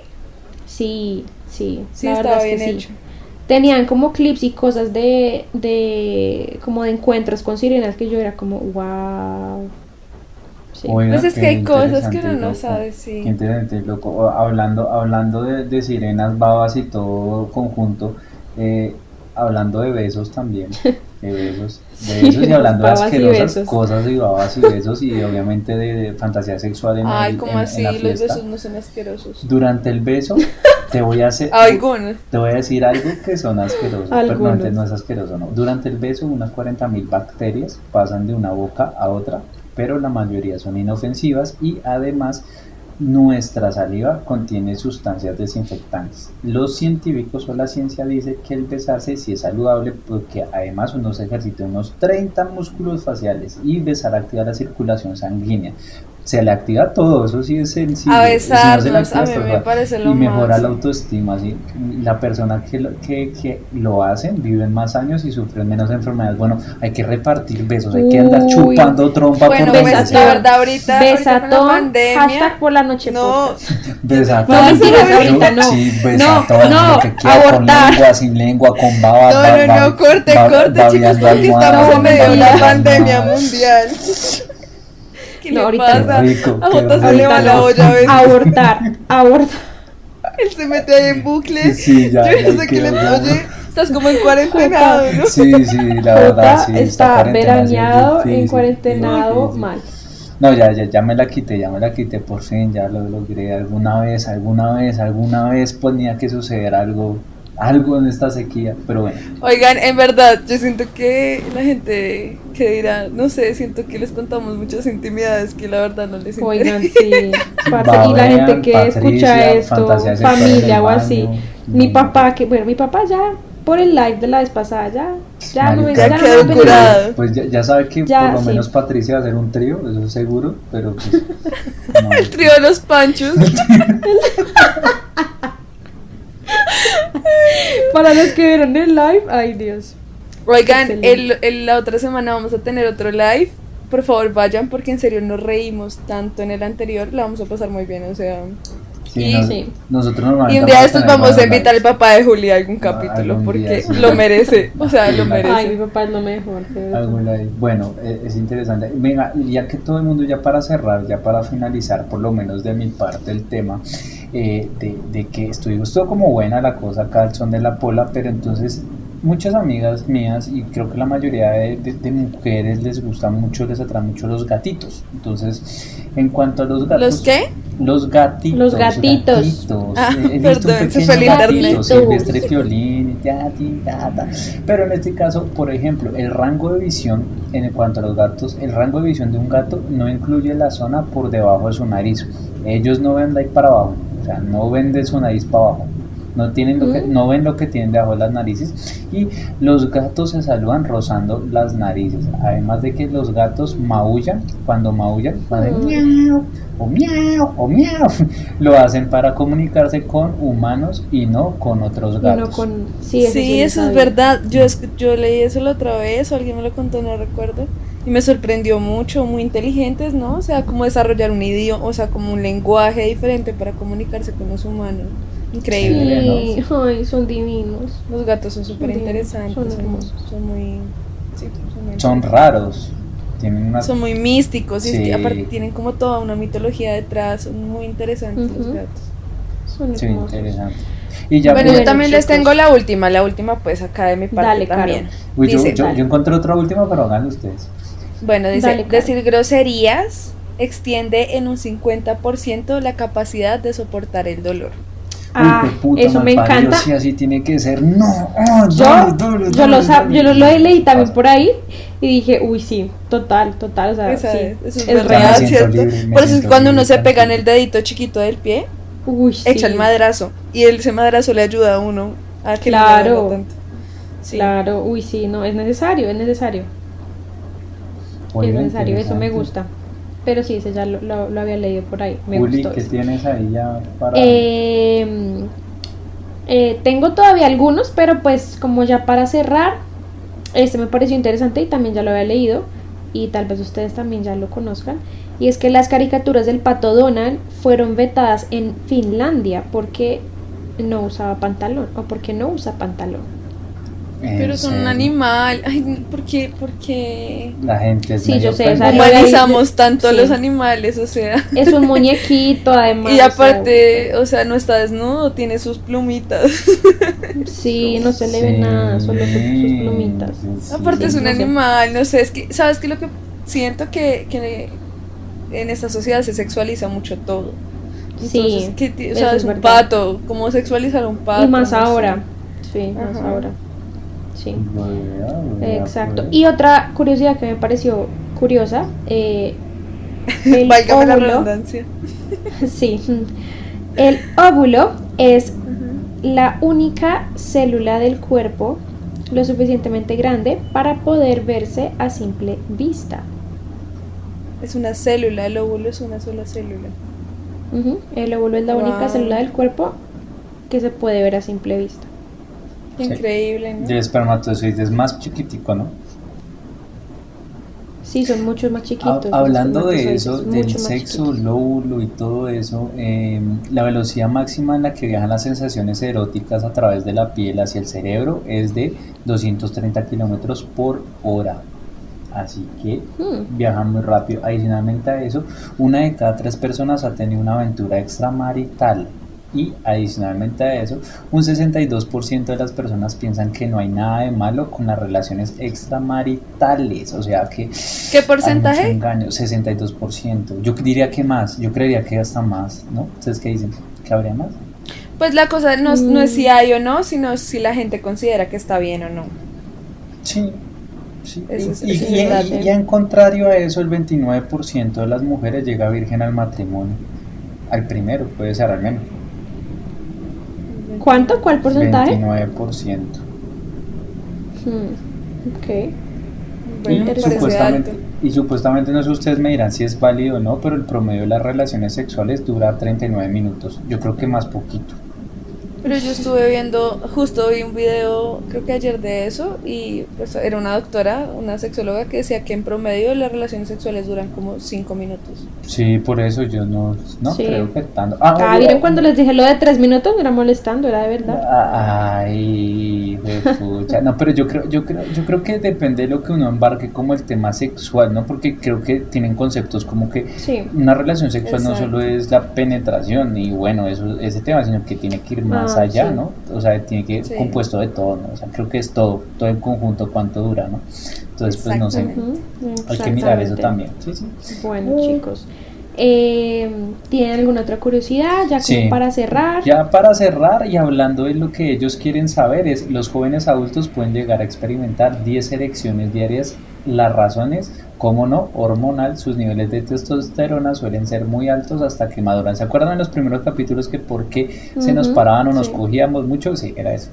[0.67, 2.89] Sí, sí, Sí, la verdad estaba es que bien sí.
[3.47, 8.37] Tenían como clips y cosas de, de, como de encuentros con sirenas que yo era
[8.37, 9.71] como, wow.
[10.73, 10.89] Sí.
[10.89, 12.55] Oiga, Pues es que hay cosas que uno no loco.
[12.55, 13.23] sabe, sí.
[13.23, 14.29] Qué interesante, loco.
[14.31, 18.17] Hablando, hablando de, de sirenas, babas y todo conjunto,
[18.57, 18.95] eh,
[19.37, 20.71] hablando de besos también,
[21.23, 25.03] de besos, de Sí, besos y hablando de y asquerosas cosas y babas y besos
[25.03, 28.25] y obviamente de, de fantasía sexual en, Ay, el- en- en así, la los fiesta.
[28.35, 29.47] besos no son asquerosos.
[29.49, 30.37] Durante el beso
[30.91, 32.17] te voy a hacer, Algunos.
[32.31, 34.73] te voy a decir algo que son asquerosos, pero no, Algunos.
[34.73, 35.49] no es asqueroso, no.
[35.55, 39.43] Durante el beso unas 40.000 bacterias pasan de una boca a otra,
[39.75, 42.45] pero la mayoría son inofensivas y además
[42.99, 46.31] nuestra saliva contiene sustancias desinfectantes.
[46.43, 51.13] Los científicos o la ciencia dice que el besarse sí es saludable porque además uno
[51.13, 55.75] se ejercita unos 30 músculos faciales y besar activa la circulación sanguínea.
[56.27, 58.13] Se le activa todo, eso sí es sencillo.
[58.15, 61.39] A Y si no se activa, a mí me parece lo y mejora la autoestima.
[61.39, 61.57] ¿sí?
[62.03, 66.37] La persona que lo, que, que lo hacen viven más años y sufren menos enfermedades.
[66.37, 68.49] Bueno, hay que repartir besos, hay que andar Uy.
[68.53, 70.15] chupando trompa Bueno, por besatón.
[70.15, 72.21] la verdad, ahorita, la Besatón, pandemia.
[72.21, 73.51] hashtag por la noche No.
[74.03, 74.57] Besatón.
[74.81, 75.63] No, ahorita no.
[75.63, 77.57] Sí, No, besatón, no, lo que quiera, abortar.
[77.87, 79.31] Con lengua, sin lengua, con baba.
[79.31, 83.89] No, no, no, corte, corte, chicos, porque estamos en medio de una babeando pandemia mundial.
[85.47, 86.21] ¿Qué No, le ahorita pasa?
[86.23, 88.09] Rico, a Jota se le va la olla a veces.
[88.09, 89.61] Abortar, abortar.
[90.39, 91.73] Él se mete ahí en bucle.
[91.75, 92.91] Sí, ya, Yo no sé qué le.
[92.91, 95.27] Oye, estás como en cuarentenado, ¿no?
[95.27, 96.73] Sí, sí, la verdad, Jota sí.
[96.79, 99.61] está cuarentena sí es veraneado, en cuarentenado, difícil.
[99.61, 99.83] mal.
[100.41, 103.09] No, ya, ya, ya me la quité, ya me la quité, por fin, ya lo
[103.09, 103.55] logré.
[103.55, 107.19] Alguna vez, alguna vez, alguna vez tenía que suceder algo,
[107.59, 109.19] algo en esta sequía, pero bueno.
[109.41, 114.11] Oigan, en verdad, yo siento que la gente que dirá, no sé, siento que les
[114.13, 116.47] contamos muchas intimidades que la verdad no les interesa.
[116.47, 117.33] Oigan, sí.
[117.71, 121.23] parce, y la gente que Patricia, escucha esto, familia o así.
[121.25, 121.41] baño.
[121.67, 121.93] Mi No.
[121.93, 123.33] papá, que bueno, mi papá ya
[123.65, 125.15] por el live de la vez pasada, ya,
[125.53, 126.91] ya no ya no quedó me curado.
[126.93, 127.13] apetece.
[127.15, 128.47] Pues ya, ya sabe que Ya, por lo sí.
[128.47, 131.11] menos Patricia va a hacer un trío, eso es seguro, pero pues.
[132.03, 132.13] no.
[132.13, 133.35] El trío de los panchos.
[137.97, 139.95] Para los que vieron el live, ay Dios.
[140.47, 143.51] Oigan, el, el- la otra semana vamos a tener otro live.
[143.91, 147.09] Por favor, vayan porque en serio nos reímos tanto en el anterior.
[147.13, 148.43] La vamos a pasar muy bien, o sea.
[149.17, 149.73] Sí, Y- nos- Sí.
[149.89, 150.57] Nosotros normalmente.
[150.57, 153.33] Y un día de estos vamos a invitar al papá de Julia a algún capítulo
[153.33, 153.95] algún porque día, sí.
[154.01, 154.73] lo merece.
[154.79, 155.31] O sea, lo Sí.
[155.33, 155.77] Ay, mi merece.
[155.77, 156.63] papá es lo mejor.
[157.59, 158.91] Bueno, eh, es interesante.
[158.95, 162.63] Venga, ya que todo el mundo, ya para cerrar, ya para finalizar, por lo menos
[162.63, 163.81] de mi parte, el tema,
[164.33, 168.09] eh, de, de que estuvo, estuvo como buena la cosa acá, son de la pola,
[168.13, 168.83] pero entonces
[169.27, 173.67] muchas amigas mías y creo que la mayoría de, de- de mujeres les gusta mucho,
[173.67, 175.03] les atraen mucho los gatitos.
[175.13, 177.05] Entonces, en cuanto a los gatos...
[177.07, 177.41] ¿Los qué?
[177.79, 178.59] Los gatitos.
[178.59, 179.37] Los gatitos.
[179.37, 179.93] gatitos.
[179.97, 181.63] Ah, He visto perdón, se pequeños fue el internet.
[181.63, 184.29] gatitos, Silvestre Fiolín, tati, tata.
[184.65, 188.57] Pero en este caso, por ejemplo, el rango de visión, en cuanto a los gatos,
[188.63, 191.85] el rango de visión de un gato no incluye la zona por debajo de su
[191.85, 192.27] nariz.
[192.65, 195.65] Ellos no ven de ahí para abajo, o sea, no ven de su nariz para
[195.65, 195.87] abajo.
[196.37, 197.13] No, tienen lo que, Mm.
[197.13, 199.27] no ven lo que tienen debajo de las narices y
[199.61, 202.27] los gatos se saludan rozando las narices.
[202.43, 205.87] Además de que los gatos maullan, cuando maullan, hacen Mm.
[205.87, 206.43] miau
[206.79, 208.07] o miau o miau.
[208.61, 212.51] Lo hacen para comunicarse con humanos y no con otros gatos.
[212.51, 212.85] no con...
[213.01, 214.41] Sí, eso, Sí, eso es verdad.
[214.51, 217.65] Yo, es- yo leí eso la otra vez, o alguien me lo contó, no recuerdo.
[218.05, 220.37] Y me sorprendió mucho, muy inteligentes, ¿no?
[220.37, 224.49] O sea, como desarrollar un idioma, o sea, como un lenguaje diferente para comunicarse con
[224.49, 225.07] los humanos.
[225.53, 226.55] Increíble.
[226.57, 227.93] Sí, ay, son divinos.
[228.11, 230.79] Los gatos son súper interesantes, son son, son muy...
[231.37, 232.91] sí, son muy Son raros.
[233.41, 235.13] Tienen una son muy místicos y es que Sí.
[235.13, 238.75] aparte tienen como toda una mitología detrás, son muy interesantes los Ujú.
[238.77, 239.03] gatos.
[239.77, 240.33] Son Sí, hermosos.
[240.35, 240.77] interesante.
[241.29, 244.29] Y ya bueno, yo también les tengo la última, la última pues acá de mi
[244.29, 245.09] parte Dale, también.
[245.37, 245.99] Uy, yo, Dice, yo, dale.
[245.99, 247.69] yo encontré otra última, pero háganlo ustedes.
[248.23, 254.71] Bueno, dice, Dale, decir groserías extiende en un 50% la capacidad de soportar el dolor.
[255.39, 256.77] Ah, Uy, puta, eso me encanta.
[256.79, 257.83] Sí, así tiene que ser.
[257.83, 261.51] No, ah, Yo, dale, dale, yo, dale, lo, yo lo, lo leí también por ahí
[262.01, 265.09] y dije, uy, sí, total, total, o sea, Esa sí, es, eso es, es verdad,
[265.39, 265.47] real.
[265.47, 265.77] ¿cierto?
[265.85, 268.67] libre, Por eso es que cuando uno se pega en el dedito chiquito del pie,
[269.05, 270.33] Uy, sí, echa el madrazo.
[270.53, 272.13] Y el, ese madrazo le ayuda a uno
[272.45, 273.15] a que no le Claro.
[273.23, 273.55] duela tanto.
[274.23, 274.37] Sí.
[274.37, 276.63] Claro, uy, sí, no, es necesario, es necesario,
[278.43, 279.67] es necesario, eso me gusta.
[280.27, 282.73] Pero sí, ese ya lo, lo- lo había leído por ahí, me gustó.
[282.73, 284.13] ¿qué tienes ahí ya para...?
[284.17, 285.07] Eh,
[286.49, 289.75] eh, tengo todavía algunos, pero pues como ya para cerrar,
[290.55, 292.65] este me pareció interesante y también ya lo había leído
[293.13, 294.99] y tal vez ustedes también ya lo conozcan.
[295.39, 300.21] Y es que las caricaturas del pato Donald fueron vetadas en Finlandia porque
[300.79, 303.36] no usaba pantalón o porque no usa pantalón.
[304.23, 305.61] ¿En Pero son un animal.
[305.67, 306.51] Ay, ¿por qué?
[306.59, 310.17] ¿Por qué La gente es Sí, yo sé, o sea, humanizamos tanto a sí.
[310.17, 310.97] los animales?
[310.99, 311.45] O sea.
[311.55, 313.13] Es un muñequito además.
[313.13, 316.51] Y o sea, aparte, o sea, no está desnudo, tiene sus plumitas.
[317.47, 320.31] sí, no se le ve Sí, nada, solo sus, sus plumitas.
[320.41, 321.09] sí, sí, Aparte sí.
[321.09, 321.35] es un no sé.
[321.43, 322.89] animal, no sé, es que, ¿sabes qué?
[322.89, 323.09] Lo que
[323.45, 324.71] siento que, que
[325.53, 327.53] en esta sociedad se sexualiza mucho todo.
[328.19, 329.63] Sí, Entonces, ¿qué ti- o sea, es es un verdad.
[329.63, 331.45] pato, ¿cómo sexualizar a un pato?
[331.45, 331.85] Y más No sé.
[331.85, 332.25] ahora.
[332.73, 333.29] Sí, más Ajá.
[333.31, 333.51] ahora.
[334.37, 334.55] Sí.
[335.63, 336.23] Exacto.
[336.25, 336.35] pues.
[336.35, 338.07] Y otra curiosidad que me pareció
[338.39, 339.55] curiosa, eh,
[340.45, 341.85] el Válgame la óvulo, redundancia.
[342.67, 343.01] sí,
[343.97, 345.53] el óvulo es
[346.23, 348.79] la única célula del cuerpo
[349.33, 353.23] lo suficientemente grande para poder verse a simple vista.
[354.63, 356.89] Es una célula, el óvulo es una sola célula.
[358.15, 359.93] El óvulo es la única célula del cuerpo
[360.71, 362.07] que se puede ver a simple vista.
[362.99, 363.89] Increíble, ¿no?
[363.89, 365.91] Y el espermatozoide es más chiquitico, ¿no?
[368.03, 369.27] Sí, son muchos más chiquitos.
[369.33, 373.41] Ha- Hablando de eso, del sexo, lóbulo y todo eso, eh,
[373.73, 377.59] la velocidad máxima en la que viajan las sensaciones eróticas a través de la piel
[377.59, 381.63] hacia el cerebro es de 230 kilómetros por hora.
[382.31, 383.57] Así que Hmm.
[383.57, 384.45] viajan muy rápido.
[384.45, 385.45] Adicionalmente a eso,
[385.79, 389.09] una de cada tres personas ha tenido una aventura extramarital.
[389.55, 394.31] Y adicionalmente a eso, un 62% de las personas piensan que no hay nada de
[394.33, 397.13] malo con las relaciones extramaritales.
[397.15, 397.71] O sea que
[398.11, 398.81] ¿Qué hay porcentaje?
[398.83, 400.61] mucho engaño, 62%.
[400.63, 403.09] Yo diría que más, yo creería que hasta más, ¿no?
[403.19, 403.71] ¿Ustedes qué dicen?
[404.05, 404.49] ¿Que habría más?
[405.19, 406.35] Pues la cosa no, no es Mm.
[406.35, 409.25] si hay o no, sino si la gente considera que está bien o no.
[410.23, 410.53] Sí.
[411.49, 412.61] es- y- ¿eh?
[412.65, 416.95] y en contrario a eso, el 29% de las mujeres llega virgen al matrimonio.
[417.71, 419.03] Al primero, puede ser al menos.
[420.99, 421.41] ¿Cuánto?
[421.41, 422.19] ¿Cuál porcentaje?
[422.19, 422.99] 29%.
[424.65, 425.07] Hmm,
[425.57, 425.93] Ok.
[426.83, 427.93] Bueno, y, supuestamente,
[428.23, 431.23] y supuestamente, no sé ustedes me dirán si es válido o no, pero el promedio
[431.23, 433.81] de las relaciones sexuales dura 39 minutos.
[433.89, 434.95] Yo creo que más poquito.
[435.87, 440.35] Pero yo estuve viendo, justo vi un video, creo que ayer de eso, y pues
[440.35, 444.59] era una doctora, una sexóloga, que decía que en promedio las relaciones sexuales duran como
[444.59, 445.47] 5 minutos.
[445.63, 447.45] Sí, por eso yo no, no Sí.
[447.47, 448.17] creo que tanto.
[448.21, 450.13] Ah, Ah, ¿vieron cuando les dije lo de tres minutos?
[450.17, 451.41] No era molestando, era de verdad.
[451.97, 453.19] Ay,
[454.03, 456.91] No, pero yo creo, yo creo, yo creo que depende de lo que uno embarque
[456.91, 458.27] como el tema sexual, ¿no?
[458.27, 460.27] Porque creo que tienen conceptos como que
[460.75, 464.97] una relación sexual no solo es la penetración y bueno, eso, ese tema, sino que
[464.97, 466.33] tiene que ir más allá, ¿no?
[466.53, 468.33] O sea, tiene que ir compuesto de todo, ¿no?
[468.33, 470.81] O sea, creo que es todo, todo en conjunto cuánto dura, ¿no?
[471.31, 472.07] Entonces, pues no sé,
[472.89, 473.91] hay que mirar eso también.
[473.99, 474.59] Sí, sí.
[474.63, 475.47] Bueno, chicos.
[475.99, 476.71] Eh,
[477.09, 478.45] ¿Tienen alguna otra curiosidad?
[478.51, 478.61] Ya
[478.91, 479.65] para cerrar.
[479.65, 483.89] Ya para cerrar y hablando de lo que ellos quieren saber es, los jóvenes adultos
[483.89, 486.57] pueden llegar a experimentar 10 erecciones diarias.
[486.85, 492.21] Las razones, como no, hormonal, sus niveles de testosterona suelen ser muy altos hasta que
[492.21, 492.57] maduran.
[492.57, 496.27] ¿Se acuerdan en los primeros capítulos que por qué se nos paraban o nos cogíamos
[496.27, 496.57] mucho?
[496.57, 497.11] Sí, era eso.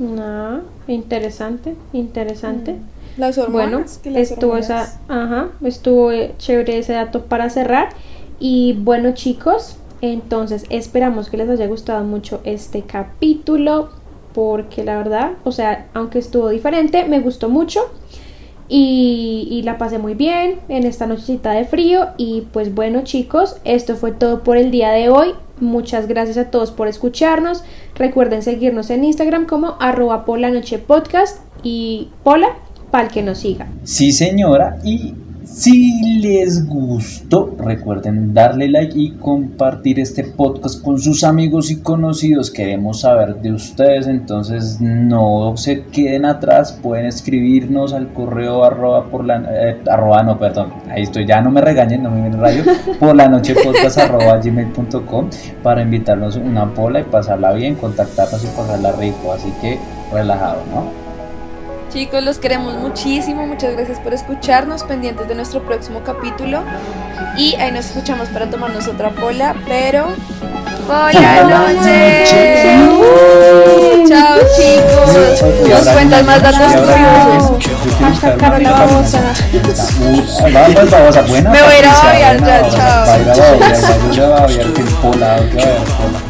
[0.00, 2.72] No, interesante, interesante.
[2.72, 3.20] Mm.
[3.20, 4.00] Las hormonas.
[4.02, 7.90] Bueno, estuvo esa, ajá, estuvo chévere ese dato para cerrar.
[8.38, 13.90] Y bueno, chicos, entonces esperamos que les haya gustado mucho este capítulo.
[14.32, 17.80] Porque la verdad, o sea, aunque estuvo diferente, me gustó mucho.
[18.72, 22.08] Y, la pasé muy bien en esta nochecita de frío.
[22.16, 25.34] Y pues bueno chicos, esto fue todo por el día de hoy.
[25.58, 27.64] Muchas gracias a todos por escucharnos.
[27.96, 32.56] Recuerden seguirnos en Instagram como arroba podcast y Pola
[32.90, 33.68] para el que nos siga.
[33.84, 35.14] Sí, señora, y
[35.52, 42.50] si les gustó, recuerden darle like y compartir este podcast con sus amigos y conocidos.
[42.50, 46.78] Queremos saber de ustedes, entonces no se queden atrás.
[46.80, 51.50] Pueden escribirnos al correo arroba por la eh, arroba no, perdón, ahí estoy, ya no
[51.50, 52.62] me regañen, no me viene rayo,
[53.00, 55.30] por la noche podcast arroba gmail.com
[55.62, 59.32] para invitarnos una pola y pasarla bien, contactarnos y pasarla rico.
[59.32, 59.78] Así que
[60.12, 60.99] relajado, ¿no?
[61.92, 63.46] Chicos, los queremos muchísimo.
[63.46, 66.62] Muchas gracias por escucharnos, pendientes de nuestro próximo capítulo.
[67.36, 70.06] Y ahí nos escuchamos para tomarnos otra pola, pero.
[70.86, 72.24] ¡Pola noche!
[74.08, 75.68] Chao, chicos.
[75.68, 77.72] Nos cuentan más datos curiosos.
[78.04, 79.20] Hasta Carola Babosa.
[80.90, 81.50] Babosa, buena.
[81.50, 83.06] Me voy a ir a babiar ya, chao.
[83.06, 86.29] Va a ir a babiar, va a ir a babiar, que pola, que